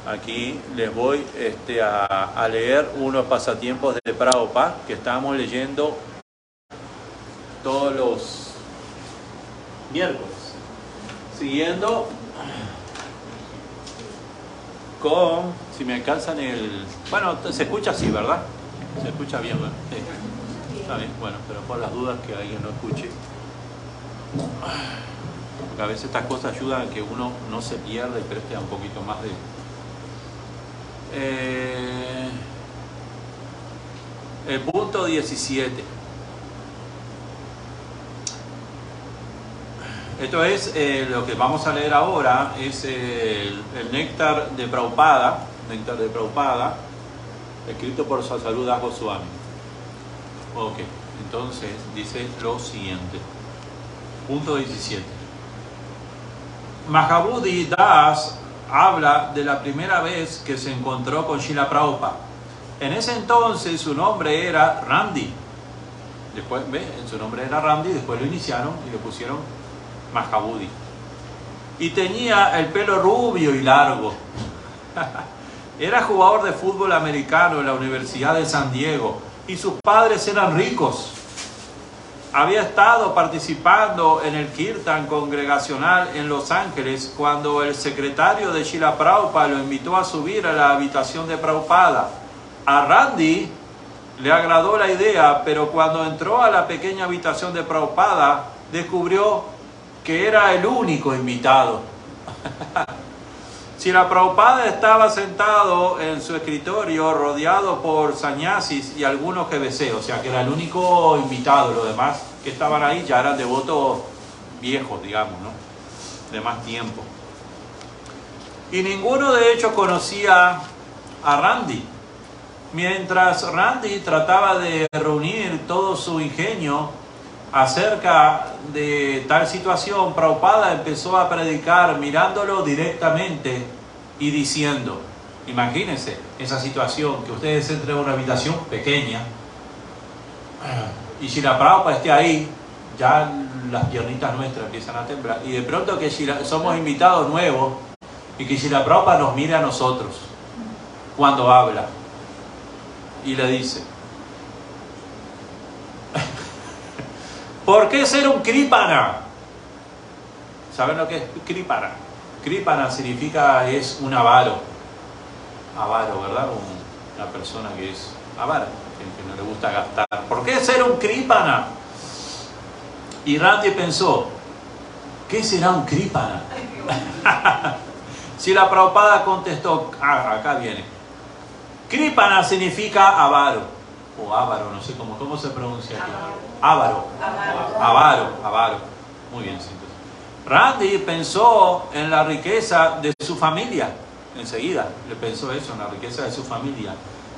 [0.07, 5.97] aquí les voy este, a, leer unos pasatiempos de Prabhupada que estamos leyendo
[7.63, 8.51] todos los
[9.93, 10.55] miércoles,
[11.39, 12.09] siguiendo
[15.01, 16.85] con, si me alcanzan el...
[17.11, 18.43] Bueno, se escucha así, ¿verdad?
[19.03, 19.73] Se escucha bien, ¿verdad?
[20.79, 23.09] Está bien, bueno, pero por las dudas que alguien no escuche.
[25.81, 29.01] A veces estas cosas ayudan a que uno no se pierda y preste un poquito
[29.03, 29.29] más de...
[31.15, 32.29] Eh,
[34.49, 35.85] el punto 17.
[40.21, 45.97] Esto es eh, lo que vamos a leer ahora, es el, néctar de Prabhupada, néctar
[45.97, 46.77] de Prabhupada,
[47.69, 49.25] escrito por Sasaruda Goswami.
[50.57, 50.79] Ok,
[51.25, 53.19] entonces dice lo siguiente.
[54.27, 55.18] Punto 17.
[56.89, 58.39] Mahabodhi Das
[58.71, 62.17] habla de la primera vez que se encontró con Shila Prabhupada.
[62.81, 65.33] En ese entonces su nombre era Randy.
[66.35, 66.87] Después, ¿ve?
[67.11, 69.39] Su nombre era Randy, después lo iniciaron y le pusieron
[70.15, 70.69] Mahabodhi.
[71.79, 74.13] Y tenía el pelo rubio y largo.
[75.79, 80.57] Era jugador de fútbol americano en la Universidad de San Diego y sus padres eran
[80.57, 81.13] ricos.
[82.39, 88.97] Había estado participando en el Kirtan congregacional en Los Ángeles cuando el secretario de Shila
[88.97, 92.11] Prabhupada lo invitó a subir a la habitación de Prabhupada.
[92.65, 93.51] A Randy
[94.21, 99.43] le agradó la idea, pero cuando entró a la pequeña habitación de Prabhupada, descubrió
[100.05, 101.81] que era el único invitado.
[103.79, 110.03] Si la Prabhupada estaba sentado en su escritorio rodeado por sañasis y algunos GBC, o
[110.03, 114.01] sea que era el único invitado, los demás que estaban ahí ya eran devotos
[114.61, 115.51] viejos, digamos, ¿no?
[116.33, 117.05] De más tiempo.
[118.73, 120.61] Y ninguno de ellos conocía
[121.23, 121.81] a Randy.
[122.73, 126.91] Mientras Randy trataba de reunir todo su ingenio
[127.53, 133.65] acerca de tal situación, Prabhupada empezó a predicar mirándolo directamente
[134.19, 135.03] y diciendo,
[135.49, 139.23] Imagínense esa situación, que ustedes entren a una habitación pequeña
[141.21, 142.49] y si la Prabhupada esté ahí,
[142.99, 143.33] ya
[143.71, 145.41] las piernitas nuestras empiezan a temblar.
[145.45, 147.75] Y de pronto que si somos invitados nuevos
[148.39, 150.11] y que si la Prabhupada nos mire a nosotros
[151.17, 151.87] cuando habla
[153.25, 153.83] y le dice,
[157.69, 159.19] ¿por qué ser un Kripana?
[160.75, 161.91] ¿Saben lo que es Kripana?
[162.43, 164.57] Kripana significa es un avaro
[165.79, 166.49] avaro, ¿verdad?
[167.17, 168.09] Una persona que es
[168.41, 170.07] avara, que, no le gusta gastar.
[170.31, 171.67] ¿Por qué ser un Kripana?
[173.27, 174.29] Y Randy pensó,
[175.29, 176.45] ¿qué será un Kripana?
[178.39, 180.87] si la Prabhupada contestó, ah, acá viene.
[181.91, 183.61] Kripana significa avaro,
[184.25, 186.11] o avaro, no sé cómo, cómo se pronuncia aquí.
[186.61, 187.05] Avaro.
[187.81, 188.77] Avaro, avaro.
[189.33, 189.71] Muy bien, sí.
[190.47, 193.91] Randy pensó en la riqueza de su familia
[194.41, 196.95] enseguida le pensó eso, en la riqueza de su familia.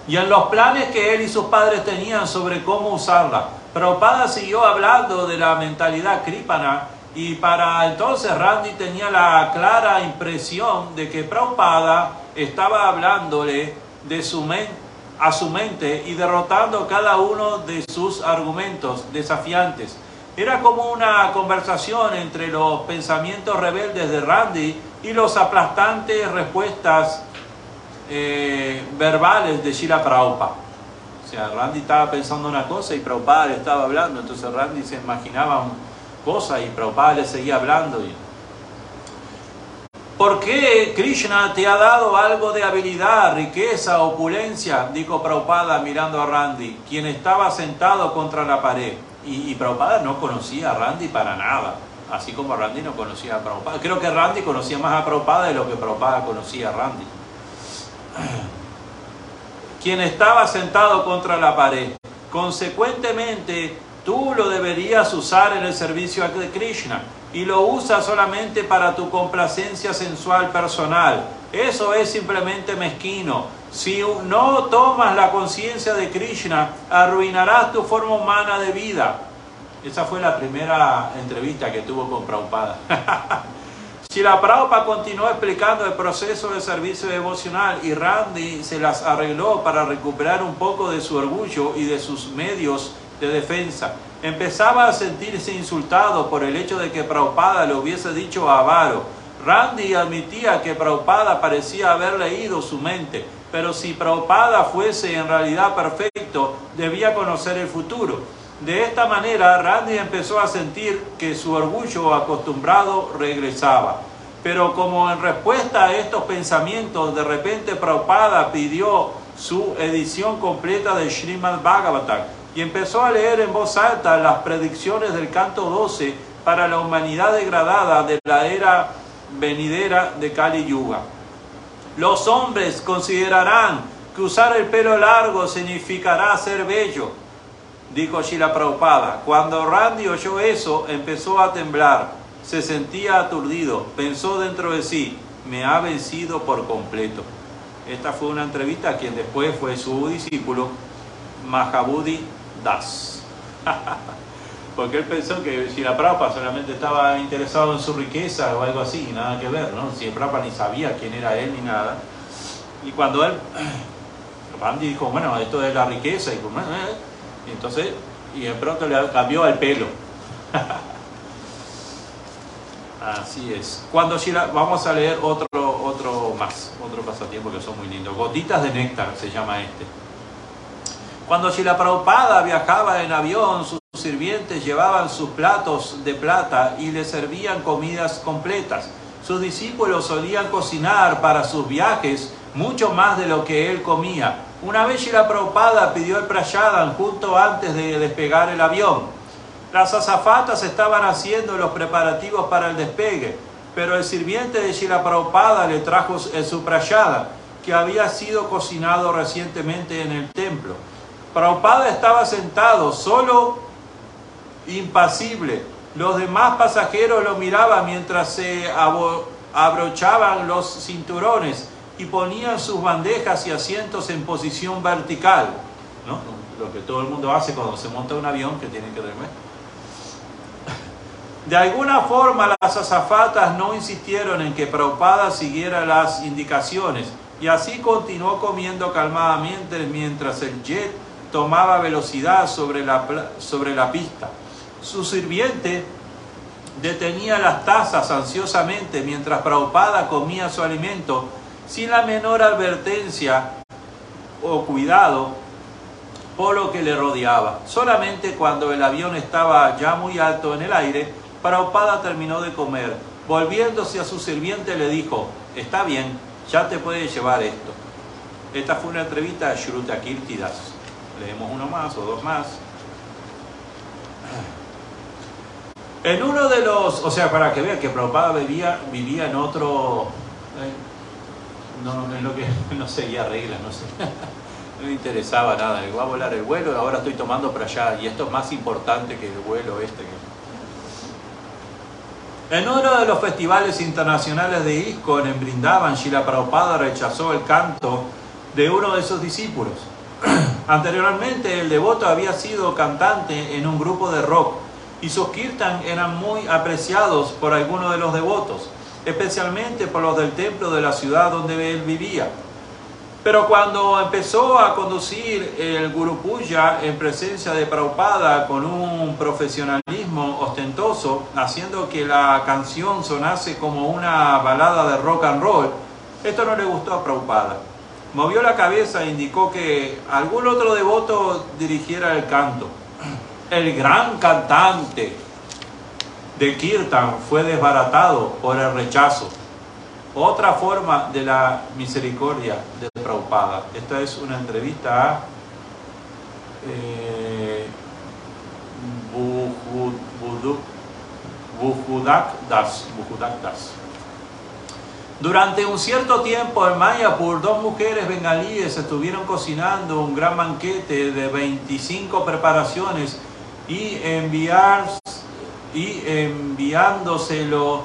[0.07, 3.49] Y en los planes que él y sus padres tenían sobre cómo usarla.
[3.73, 10.95] Prabhupada siguió hablando de la mentalidad Kripana y para entonces Randy tenía la clara impresión
[10.97, 13.75] de que Prabhupada estaba hablándole
[14.05, 14.43] de su
[15.21, 19.97] a su mente y derrotando cada uno de sus argumentos desafiantes.
[20.37, 27.23] Era como una conversación entre los pensamientos rebeldes de Randy y los aplastantes respuestas
[28.09, 30.55] eh, verbales de Shira Prabhupada.
[31.25, 34.97] O sea, Randy estaba pensando una cosa y Prabhupada le estaba hablando, entonces Randy se
[34.97, 35.65] imaginaba
[36.25, 37.99] cosas y Prabhupada le seguía hablando.
[40.21, 44.91] ¿Por qué Krishna te ha dado algo de habilidad, riqueza, opulencia?
[44.93, 48.93] Dijo Prabhupada mirando a Randy, quien estaba sentado contra la pared.
[49.25, 51.77] Y, y Prabhupada no conocía a Randy para nada
[52.13, 53.79] así como Randy no conocía a Prabhupada.
[53.81, 57.05] Creo que Randy conocía más a Prabhupada de lo que Prabhupada conocía a Randy.
[59.83, 61.93] Quien estaba sentado contra la pared.
[62.31, 67.01] Consecuentemente, tú lo deberías usar en el servicio de Krishna
[67.33, 71.25] y lo usas solamente para tu complacencia sensual personal.
[71.53, 73.47] Eso es simplemente mezquino.
[73.71, 79.21] Si no tomas la conciencia de Krishna, arruinarás tu forma humana de vida.
[79.85, 82.77] Esa fue la primera entrevista que tuvo con Prabhupada.
[84.11, 89.63] si la Prabhupada continuó explicando el proceso de servicio devocional y Randy se las arregló
[89.63, 93.95] para recuperar un poco de su orgullo y de sus medios de defensa.
[94.23, 99.03] Empezaba a sentirse insultado por el hecho de que Prabhupada le hubiese dicho a Avaro.
[99.47, 105.75] Randy admitía que Prabhupada parecía haber leído su mente, pero si Prabhupada fuese en realidad
[105.75, 108.21] perfecto, debía conocer el futuro.
[108.61, 114.03] De esta manera, Randy empezó a sentir que su orgullo acostumbrado regresaba.
[114.43, 121.09] Pero como en respuesta a estos pensamientos, de repente Prabhupada pidió su edición completa de
[121.11, 126.15] Srimad Bhagavatam y empezó a leer en voz alta las predicciones del canto 12
[126.45, 128.91] para la humanidad degradada de la era
[129.39, 131.01] venidera de Kali Yuga.
[131.97, 133.81] Los hombres considerarán
[134.15, 137.13] que usar el pelo largo significará ser bello
[137.95, 139.23] dijo Shila Prabhupada.
[139.25, 142.13] Cuando Randy oyó eso, empezó a temblar,
[142.43, 145.19] se sentía aturdido, pensó dentro de sí,
[145.49, 147.23] me ha vencido por completo.
[147.89, 150.69] Esta fue una entrevista a quien después fue su discípulo,
[151.49, 152.21] Mahabudi
[152.63, 153.23] Das.
[154.77, 159.11] Porque él pensó que Shila Prabhupada solamente estaba interesado en su riqueza o algo así,
[159.13, 159.91] nada que ver, ¿no?
[160.15, 161.99] Prabhupada ni sabía quién era él ni nada.
[162.85, 163.33] Y cuando él,
[164.61, 166.41] Randy dijo, bueno, esto es la riqueza, y eh,
[167.53, 167.89] entonces,
[168.35, 169.87] y de pronto le cambió el pelo.
[173.01, 173.83] Así es.
[173.91, 174.17] Cuando
[174.53, 175.47] vamos a leer otro,
[175.85, 178.15] otro más, otro pasatiempo que son muy lindos.
[178.15, 179.85] Gotitas de néctar se llama este.
[181.31, 187.05] Cuando Shila Prabhupada viajaba en avión, sus sirvientes llevaban sus platos de plata y le
[187.05, 188.91] servían comidas completas.
[189.25, 194.87] Sus discípulos solían cocinar para sus viajes mucho más de lo que él comía una
[194.87, 199.03] vez Shila Prabhupada pidió el prayadan justo antes de despegar el avión.
[199.73, 203.39] Las azafatas estaban haciendo los preparativos para el despegue,
[203.77, 207.29] pero el sirviente de Shila Prabhupada le trajo su prayada,
[207.65, 210.75] que había sido cocinado recientemente en el templo.
[211.35, 213.59] Prabhupada estaba sentado, solo,
[214.67, 215.63] impasible.
[215.95, 218.71] Los demás pasajeros lo miraban mientras se
[219.53, 225.51] abrochaban los cinturones y ponían sus bandejas y asientos en posición vertical,
[226.59, 229.29] lo que todo el mundo hace cuando se monta un avión que tiene que dormir.
[231.47, 237.09] De alguna forma las azafatas no insistieron en que Prabhupada siguiera las indicaciones,
[237.41, 240.93] Y así continuó comiendo calmadamente mientras el jet
[241.33, 244.29] tomaba velocidad sobre la, sobre la pista.
[244.83, 245.85] Su sirviente
[246.83, 251.29] detenía las tazas ansiosamente mientras Prabhupada comía su alimento
[251.69, 253.51] sin la menor advertencia
[254.43, 255.31] o cuidado
[256.37, 257.61] por lo que le rodeaba.
[257.67, 261.13] Solamente cuando el avión estaba ya muy alto en el aire,
[261.43, 262.97] Prabhupada terminó de comer.
[263.29, 266.19] Volviéndose a su sirviente le dijo, está bien,
[266.51, 267.73] ya te puedes llevar esto.
[268.55, 270.70] Esta fue una entrevista a Shruta Kirtidas.
[271.21, 272.47] Leemos uno más o dos más.
[276.03, 280.09] En uno de los, o sea, para que vean que Prabhupada vivía, vivía en otro,
[280.59, 280.73] eh,
[281.85, 282.47] no, en lo que
[282.79, 283.85] no seguía reglas, no sé,
[284.81, 288.07] no me interesaba nada, voy a volar el vuelo, ahora estoy tomando para allá, y
[288.07, 290.05] esto es más importante que el vuelo este.
[292.51, 298.05] En uno de los festivales internacionales de ISKCON en Brindavan, Shila Prabhupada rechazó el canto
[298.57, 299.75] de uno de sus discípulos.
[300.71, 304.55] Anteriormente, el devoto había sido cantante en un grupo de rock
[305.01, 308.71] y sus kirtan eran muy apreciados por algunos de los devotos,
[309.05, 312.31] especialmente por los del templo de la ciudad donde él vivía.
[313.25, 320.39] Pero cuando empezó a conducir el Guru Puja en presencia de Prabhupada con un profesionalismo
[320.41, 325.71] ostentoso, haciendo que la canción sonase como una balada de rock and roll,
[326.23, 327.70] esto no le gustó a Prabhupada.
[328.15, 332.69] Movió la cabeza e indicó que algún otro devoto dirigiera el canto.
[333.51, 335.17] El gran cantante
[336.39, 339.29] de Kirtan fue desbaratado por el rechazo.
[340.15, 343.67] Otra forma de la misericordia de Prabhupada.
[343.75, 345.21] Esta es una entrevista a
[346.69, 347.67] eh,
[352.49, 352.87] Das.
[353.43, 353.80] Das.
[355.21, 361.29] Durante un cierto tiempo en Mayapur, dos mujeres bengalíes estuvieron cocinando un gran banquete de
[361.29, 363.19] 25 preparaciones
[363.69, 364.87] y, enviar,
[365.75, 367.83] y enviándoselo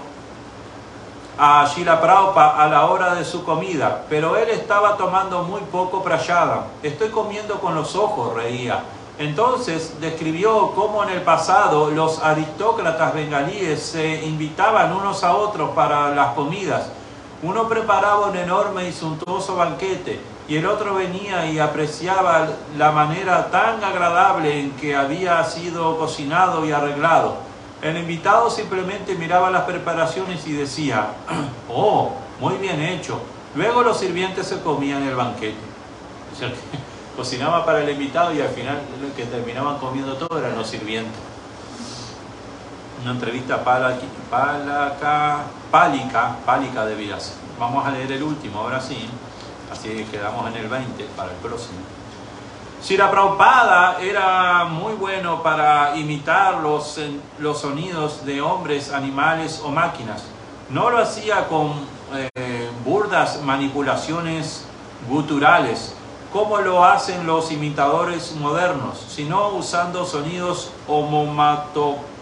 [1.38, 6.02] a Shila Prabhupada a la hora de su comida, pero él estaba tomando muy poco
[6.04, 6.68] prayada.
[6.84, 8.86] Estoy comiendo con los ojos, reía.
[9.20, 16.16] Entonces describió cómo en el pasado los aristócratas bengalíes se invitaban unos a otros para
[16.16, 16.92] las comidas
[17.44, 22.48] uno preparaba un enorme y suntuoso banquete y el otro venía y apreciaba
[22.78, 27.38] la manera tan agradable en que había sido cocinado y arreglado.
[27.82, 31.10] El invitado simplemente miraba las preparaciones y decía,
[31.70, 33.20] oh, muy bien hecho.
[33.56, 35.56] Luego los sirvientes se comían el banquete.
[36.34, 36.52] O sea,
[37.16, 41.35] cocinaba para el invitado y al final lo que terminaban comiendo todo eran los sirvientes
[43.06, 43.64] una entrevista
[45.70, 47.34] pálica, pálica de vidas.
[47.60, 48.98] Vamos a leer el último, ahora sí,
[49.72, 51.78] así quedamos en el 20 para el próximo.
[52.82, 57.00] Sira Prabhupada era muy bueno para imitar los,
[57.38, 60.24] los sonidos de hombres, animales o máquinas.
[60.72, 61.74] No lo hacía con
[62.16, 64.66] eh, burdas manipulaciones
[65.08, 65.94] guturales,
[66.34, 72.15] como lo hacen los imitadores modernos, sino usando sonidos homomatopélicos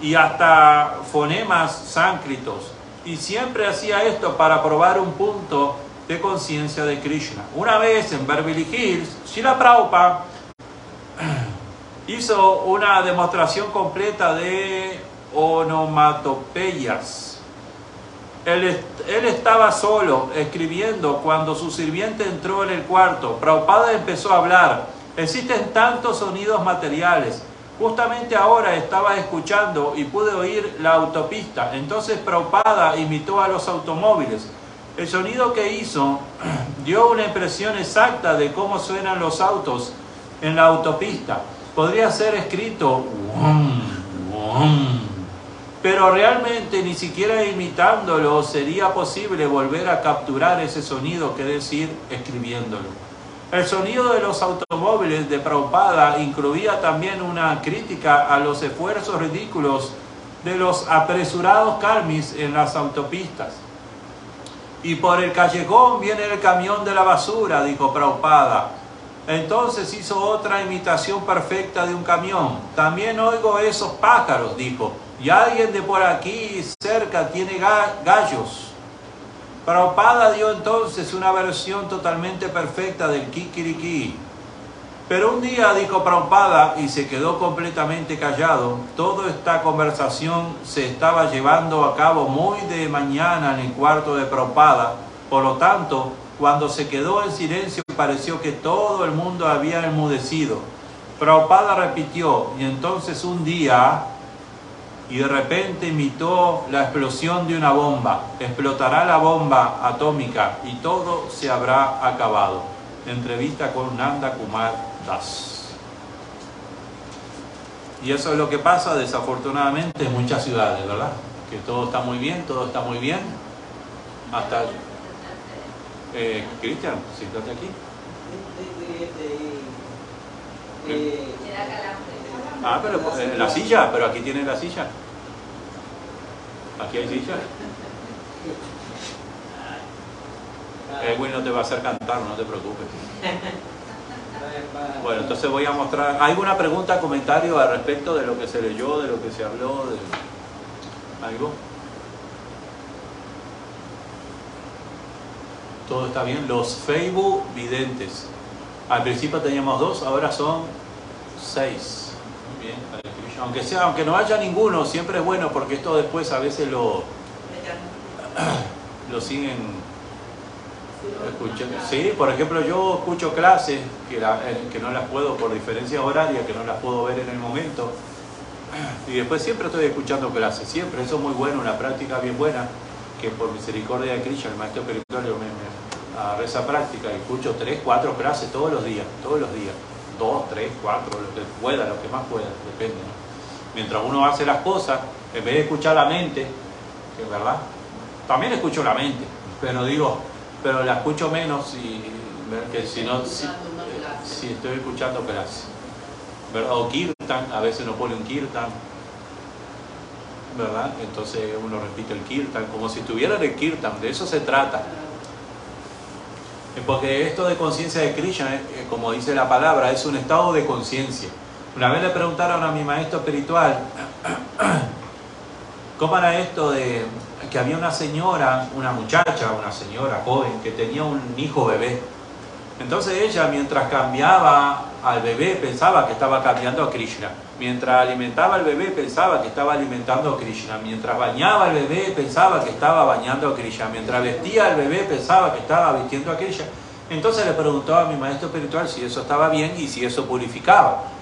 [0.00, 2.72] y hasta fonemas sánscritos.
[3.04, 7.42] Y siempre hacía esto para probar un punto de conciencia de Krishna.
[7.54, 10.24] Una vez en Beverly Hills, Srila Prabhupada
[12.06, 15.00] hizo una demostración completa de
[15.34, 17.28] onomatopeyas
[18.48, 23.36] él, estaba solo escribiendo cuando su sirviente entró en el cuarto.
[23.36, 24.86] Prabhupada empezó a hablar.
[25.16, 27.42] Existen tantos sonidos materiales.
[27.78, 31.76] Justamente ahora estaba escuchando y pude oír la autopista.
[31.76, 34.48] Entonces Prabhupada imitó a los automóviles.
[34.96, 36.18] El sonido que hizo
[36.84, 39.92] dio una impresión exacta de cómo suenan los autos
[40.42, 41.42] en la autopista.
[41.74, 43.04] Podría ser escrito
[45.82, 53.07] pero realmente ni siquiera imitándolo sería posible volver a capturar ese sonido, que decir, escribiéndolo.
[53.50, 59.92] El sonido de los automóviles de Prabhupada incluía también una crítica a los esfuerzos ridículos
[60.44, 63.54] de los apresurados karmis en las autopistas.
[64.82, 68.70] Y por el callejón viene el camión de la basura, dijo Prabhupada.
[69.26, 72.58] Entonces hizo otra imitación perfecta de un camión.
[72.76, 77.58] También oigo esos pájaros, dijo y alguien de por aquí cerca tiene
[78.04, 78.67] gallos.
[79.68, 84.16] Prabhupada dio entonces una versión totalmente perfecta del kikiriki.
[85.10, 88.78] Pero un día dijo Prabhupada y se quedó completamente callado.
[88.96, 94.24] Toda esta conversación se estaba llevando a cabo muy de mañana en el cuarto de
[94.24, 94.94] Prabhupada.
[95.28, 100.60] Por lo tanto, cuando se quedó en silencio pareció que todo el mundo había enmudecido.
[101.18, 104.02] Prabhupada repitió, y entonces un día,
[105.10, 108.24] y de repente imitó la explosión de una bomba.
[108.38, 112.62] Explotará la bomba atómica y todo se habrá acabado.
[113.06, 114.74] Entrevista con Nanda Kumar
[115.06, 115.74] Das.
[118.04, 121.12] Y eso es lo que pasa desafortunadamente en muchas ciudades, ¿verdad?
[121.50, 123.20] Que todo está muy bien, todo está muy bien.
[124.32, 124.64] Hasta...
[126.14, 127.68] Eh, Cristian, siéntate aquí.
[132.64, 134.86] Ah, pero en la silla, pero aquí tiene la silla.
[136.80, 137.34] Aquí hay silla.
[141.02, 142.86] Edwin no te va a hacer cantar, no te preocupes.
[145.02, 146.16] Bueno, entonces voy a mostrar.
[146.20, 149.44] ¿Hay alguna pregunta, comentario al respecto de lo que se leyó, de lo que se
[149.44, 149.86] habló?
[149.86, 151.26] De...
[151.26, 151.52] ¿Algo?
[155.88, 156.46] Todo está bien.
[156.48, 158.26] Los Facebook videntes.
[158.88, 160.62] Al principio teníamos dos, ahora son
[161.40, 162.07] seis.
[163.40, 167.02] Aunque sea, aunque no haya ninguno, siempre es bueno porque esto después a veces lo,
[169.12, 169.78] lo siguen
[171.88, 176.52] Sí, por ejemplo, yo escucho clases que, eh, no las puedo por diferencia horaria, que
[176.52, 177.92] no las puedo ver en el momento.
[179.06, 181.02] Y después siempre estoy escuchando clases, siempre.
[181.02, 182.68] Eso es muy bueno, una práctica bien buena,
[183.20, 187.54] que por misericordia de Krishna, el maestro espiritual, me, me agarré esa práctica y escucho
[187.58, 189.74] tres, cuatro clases todos los días, todos los días.
[190.18, 193.00] Dos, tres, cuatro, lo que pueda, lo que más pueda, depende.
[193.74, 195.00] Mientras uno hace las cosas,
[195.34, 196.46] en vez de escuchar la mente,
[197.16, 197.56] que es verdad,
[198.26, 199.24] también escucho la mente,
[199.60, 200.18] pero digo,
[200.62, 202.02] pero la escucho menos y
[202.72, 205.64] que si no si, estoy escuchando clase
[206.52, 206.72] ¿verdad?
[206.72, 208.68] o kirtan a veces no pone un kirtan
[210.56, 210.92] ¿verdad?
[211.02, 214.82] entonces uno repite el kirtan como si estuviera en el kirtan de eso se trata
[216.86, 220.64] porque esto de conciencia de Krishna, eh, como dice la palabra, es un estado de
[220.64, 221.28] conciencia.
[221.76, 223.78] Una vez le preguntaron a mi maestro espiritual,
[225.98, 227.06] ¿cómo era esto de
[227.48, 232.00] que había una señora, una muchacha, una señora joven que tenía un hijo bebé.
[232.80, 237.30] Entonces ella mientras cambiaba al bebé pensaba que estaba cambiando a Krishna.
[237.58, 240.78] Mientras alimentaba al bebé pensaba que estaba alimentando a Krishna.
[240.82, 243.88] Mientras bañaba al bebé pensaba que estaba bañando a Krishna.
[243.90, 246.66] Mientras vestía al bebé pensaba que estaba vistiendo a Krishna.
[247.10, 251.17] Entonces le preguntó a mi maestro espiritual si eso estaba bien y si eso purificaba.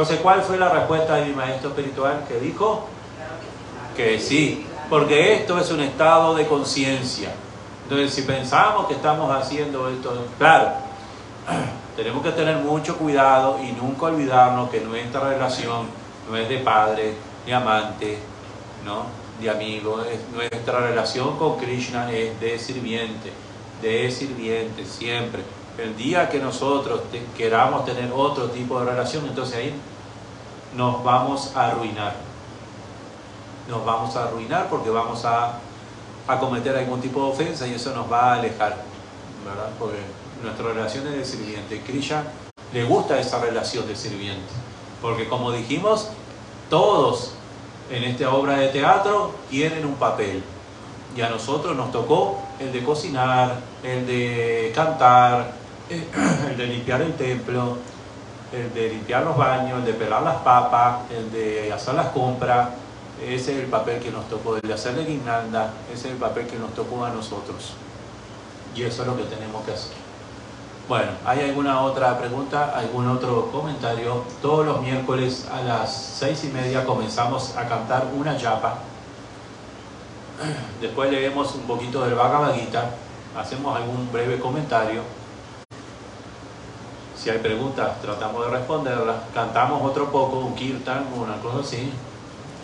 [0.00, 2.24] Entonces, ¿cuál fue la respuesta de mi maestro espiritual?
[2.26, 2.86] Que dijo
[3.94, 7.30] que sí, porque esto es un estado de conciencia.
[7.82, 10.70] Entonces, si pensamos que estamos haciendo esto, claro,
[11.96, 15.88] tenemos que tener mucho cuidado y nunca olvidarnos que nuestra relación
[16.30, 17.12] no es de padre,
[17.44, 18.20] ni amante,
[18.86, 19.02] ¿no?
[19.38, 20.02] de amigo,
[20.32, 23.32] nuestra relación con Krishna es de sirviente,
[23.82, 25.42] de sirviente siempre.
[25.76, 27.02] El día que nosotros
[27.36, 29.74] queramos tener otro tipo de relación, entonces ahí
[30.76, 32.30] nos vamos a arruinar
[33.70, 35.58] nos vamos a arruinar porque vamos a,
[36.38, 38.76] cometer algún tipo de ofensa y eso nos va a alejar,
[39.44, 39.70] ¿verdad?
[39.80, 39.98] Porque
[40.44, 41.80] nuestra relación es de sirviente.
[41.80, 42.22] Krishna
[42.72, 44.52] le gusta esa relación de sirviente,
[45.02, 46.10] porque como dijimos,
[46.68, 47.32] todos
[47.90, 50.44] en esta obra de teatro tienen un papel.
[51.16, 55.54] Y a nosotros nos tocó el de cocinar, el de cantar,
[55.90, 57.76] el de limpiar el templo,
[58.52, 62.70] el de limpiar los baños, el de pelar las papas, el de hacer las compras,
[63.22, 66.46] ese es el papel que nos tocó, el de hacerle guirnalda, ese es el papel
[66.46, 67.74] que nos tocó a nosotros.
[68.74, 69.92] Y eso es lo que tenemos que hacer.
[70.88, 72.72] Bueno, ¿hay alguna otra pregunta?
[72.74, 74.24] ¿Algún otro comentario?
[74.42, 78.78] Todos los miércoles a las seis y media comenzamos a cantar una chapa.
[80.80, 82.90] Después leemos un poquito del Bhagavad Gita,
[83.38, 85.02] hacemos algún breve comentario.
[87.20, 89.16] Si hay preguntas, tratamos de responderlas.
[89.34, 91.92] Cantamos otro poco, un kirtan, una cosa así.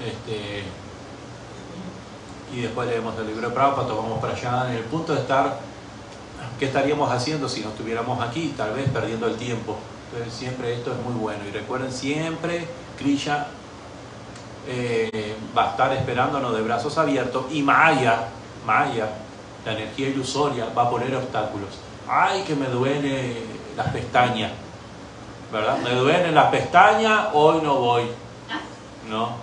[0.03, 0.63] Este,
[2.55, 5.59] y después leemos el libro de Prabhupada, vamos para allá en el punto de estar,
[6.59, 8.55] ¿qué estaríamos haciendo si no estuviéramos aquí?
[8.57, 9.77] Tal vez perdiendo el tiempo.
[10.11, 11.41] Entonces siempre esto es muy bueno.
[11.47, 12.67] Y recuerden siempre,
[12.99, 13.49] Krishna
[14.67, 18.29] eh, va a estar esperándonos de brazos abiertos y Maya,
[18.65, 19.11] Maya,
[19.67, 21.69] la energía ilusoria, va a poner obstáculos.
[22.09, 24.53] Ay, que me duele las pestañas,
[25.53, 25.79] ¿verdad?
[25.79, 28.05] Me duelen las pestañas, hoy no voy.
[29.09, 29.37] ¿no?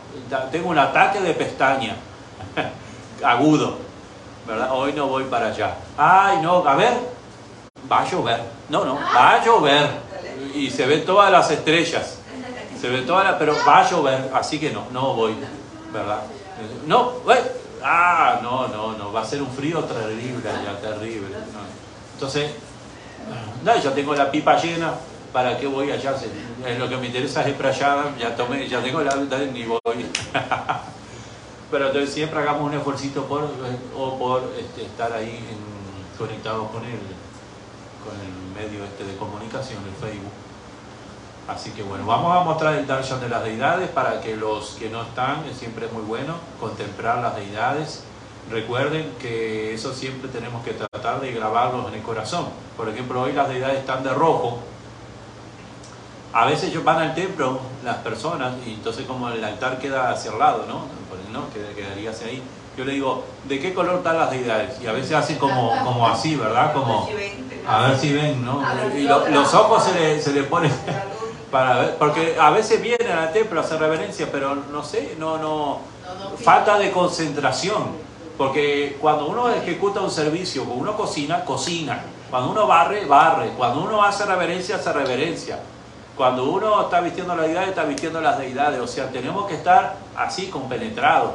[0.51, 1.95] Tengo un ataque de pestaña
[3.23, 3.77] agudo,
[4.45, 4.69] ¿verdad?
[4.73, 5.75] Hoy no voy para allá.
[5.97, 6.93] Ay, no, a ver,
[7.89, 8.41] va a llover.
[8.69, 9.89] No, no, va a llover.
[10.53, 12.17] Y se ven todas las estrellas.
[12.79, 15.35] Se ven todas las, pero va a llover, así que no, no voy,
[15.91, 16.19] ¿verdad?
[16.85, 17.13] No,
[17.85, 21.27] Ah, no, no, no, va a ser un frío terrible ya, terrible.
[21.29, 21.59] no.
[22.13, 22.51] Entonces,
[23.63, 24.93] no, ya tengo la pipa llena,
[25.31, 26.17] ¿para qué voy allá?
[26.17, 26.25] Si-
[26.65, 29.79] eh, Lo que me interesa es para allá, ya tomé, ya tengo la ni voy.
[31.71, 33.49] Pero entonces siempre hagamos un esfuerzo por,
[33.97, 36.99] o por este, estar ahí en- conectados con el,
[38.03, 40.31] con el medio este de comunicación, el Facebook.
[41.47, 44.89] Así que bueno, vamos a mostrar el darshan de las deidades para que los que
[44.89, 48.03] no están, siempre es muy bueno contemplar las deidades.
[48.63, 52.45] Recuerden que eso siempre tenemos que tratar de grabarlos en el corazón.
[52.77, 54.59] Por ejemplo, hoy las deidades están de rojo.
[56.33, 60.37] A veces van al templo, las personas, y entonces como el altar queda hacia el
[60.37, 60.81] lado, ¿no?
[61.31, 61.45] ¿no?
[61.47, 62.43] Qued- Quedaría hacia ahí.
[62.77, 64.79] Yo le digo, ¿de qué color están las deidades?
[64.79, 66.73] Y a veces hacen como, como así, ¿verdad?
[66.73, 67.07] Como,
[67.67, 68.61] a ver si ven, ¿no?
[68.95, 70.71] Y lo- los ojos se le, se le ponen
[71.51, 75.39] para ver, porque a veces vienen al templo a hacer reverencia, pero no sé, No,
[75.39, 75.79] no,
[76.43, 78.12] falta de concentración.
[78.37, 82.01] Porque cuando uno ejecuta un servicio, cuando uno cocina, cocina.
[82.29, 83.49] Cuando uno barre, barre.
[83.57, 85.59] Cuando uno hace reverencia, hace reverencia.
[86.17, 88.79] Cuando uno está vistiendo las deidades, está vistiendo las deidades.
[88.79, 91.31] O sea, tenemos que estar así, compenetrados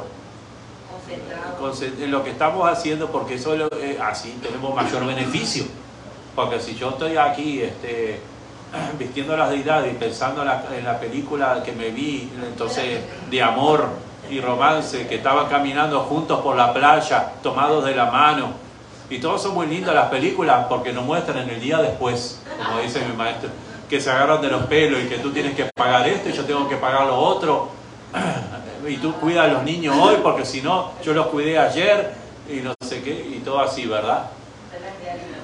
[2.03, 5.63] en lo que estamos haciendo, porque eso es lo- eh, así tenemos mayor beneficio.
[6.35, 8.19] Porque si yo estoy aquí este,
[8.99, 13.41] vistiendo las deidades y pensando en la, en la película que me vi, entonces de
[13.41, 13.87] amor
[14.29, 18.51] y romance, que estaban caminando juntos por la playa, tomados de la mano,
[19.09, 22.79] y todos son muy lindas las películas porque nos muestran en el día después, como
[22.79, 23.49] dice mi maestro,
[23.89, 26.45] que se agarran de los pelos y que tú tienes que pagar esto y yo
[26.45, 27.69] tengo que pagar lo otro
[28.87, 32.13] y tú cuidas a los niños hoy porque si no, yo los cuidé ayer
[32.47, 34.27] y no sé qué, y todo así, ¿verdad?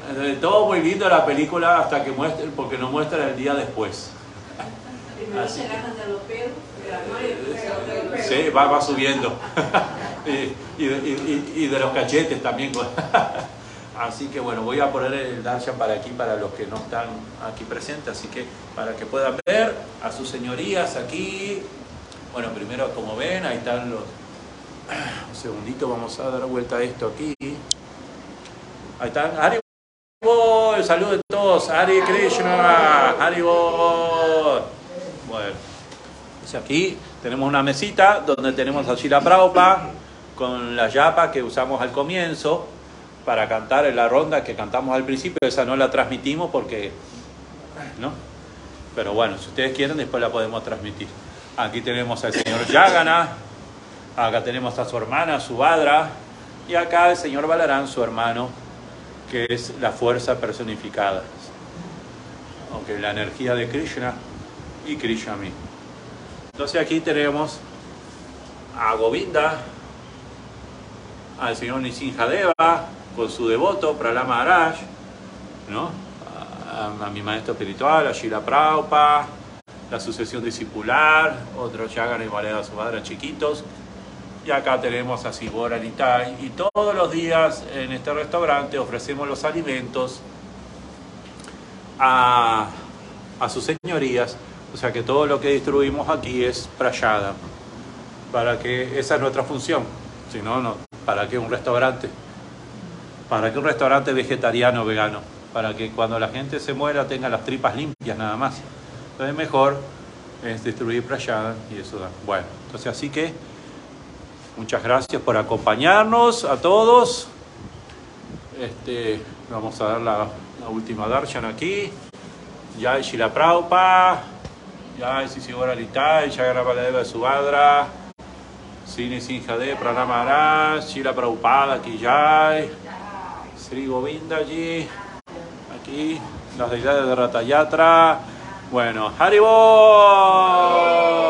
[0.07, 4.11] Entonces, todo muy lindo la película hasta que muestren, porque no muestran el día después.
[5.17, 6.51] Primero Así se que- agarran de los pelos,
[6.85, 8.23] de de.
[8.23, 9.37] Sí, va, va subiendo.
[10.77, 12.71] y, de los cachetes también.
[13.97, 17.07] Así que bueno, voy a poner el darshan para aquí, para los que no están
[17.47, 18.45] aquí presentes, así que
[18.75, 21.61] para que puedan ver a sus señorías aquí.
[22.33, 24.01] Bueno, primero como ven, ahí están los...
[25.29, 27.33] Un segundito, vamos a dar vuelta a esto aquí.
[28.99, 29.31] Ahí están.
[29.39, 31.69] Haribol, saludos a todos.
[31.69, 34.63] Hari Krishna, Haribol.
[35.29, 35.74] Bueno.
[36.53, 39.89] Aquí tenemos una mesita donde tenemos a Shila Prabhupada
[40.35, 42.67] con la yapa que usamos al comienzo
[43.25, 45.39] para cantar en la ronda que cantamos al principio.
[45.41, 46.91] Esa no la transmitimos porque,
[47.99, 48.11] ¿no?
[48.95, 51.07] Pero bueno, si ustedes quieren después la podemos transmitir.
[51.57, 53.29] Aquí tenemos al señor Yagana,
[54.15, 56.09] acá tenemos a su hermana, su Badra,
[56.67, 58.49] y acá el señor Balarán, su hermano,
[59.31, 61.23] que es la fuerza personificada.
[62.73, 64.13] Aunque la energía de Krishna
[64.85, 65.35] y Krishna.
[66.55, 67.59] Entonces aquí tenemos
[68.79, 69.59] a Govinda,
[71.37, 72.53] al señor Nisinjadeva
[73.13, 74.75] con su devoto Pralama Maharaj,
[75.69, 75.91] ¿no?
[77.03, 79.27] a, mi maestro espiritual, a Shila Prabhupada,
[79.91, 83.65] la sucesión discipular, otro Chagan y Valeda Subhadra chiquitos.
[84.45, 86.37] Y acá tenemos a Sibora Nitai.
[86.41, 90.21] Y todos los días en este restaurante ofrecemos los alimentos
[91.99, 92.67] a,
[93.41, 94.37] a sus señorías.
[94.73, 97.33] O sea que todo lo que distribuimos aquí es prayada.
[98.31, 99.83] Para que esa es nuestra función.
[100.31, 100.77] Si no, no.
[101.05, 102.09] ¿Para qué un restaurante?
[103.29, 105.21] ¿Para qué un restaurante vegetariano vegano?
[105.53, 108.61] Para que cuando la gente se muera tenga las tripas limpias nada más.
[109.11, 109.77] Entonces mejor
[110.43, 112.09] es distribuir prayada y eso da.
[112.25, 113.33] Bueno, entonces así que
[114.57, 117.27] muchas gracias por acompañarnos a todos.
[118.59, 120.27] Este, vamos a dar la,
[120.69, 121.91] última darshan aquí.
[122.81, 124.23] Jai Shila Prabhupada,
[124.97, 127.89] Jai Sisivara Litai, Jai Baladeva de Subhadra,
[128.85, 132.69] Sini Sinjade Pranama Maharaj, Shila Prabhupada, Jai,
[133.57, 134.87] Sri Govinda allí,
[135.75, 136.17] aquí,
[136.57, 138.19] las deidades de Ratayatra.
[138.71, 141.24] Bueno, Haribo.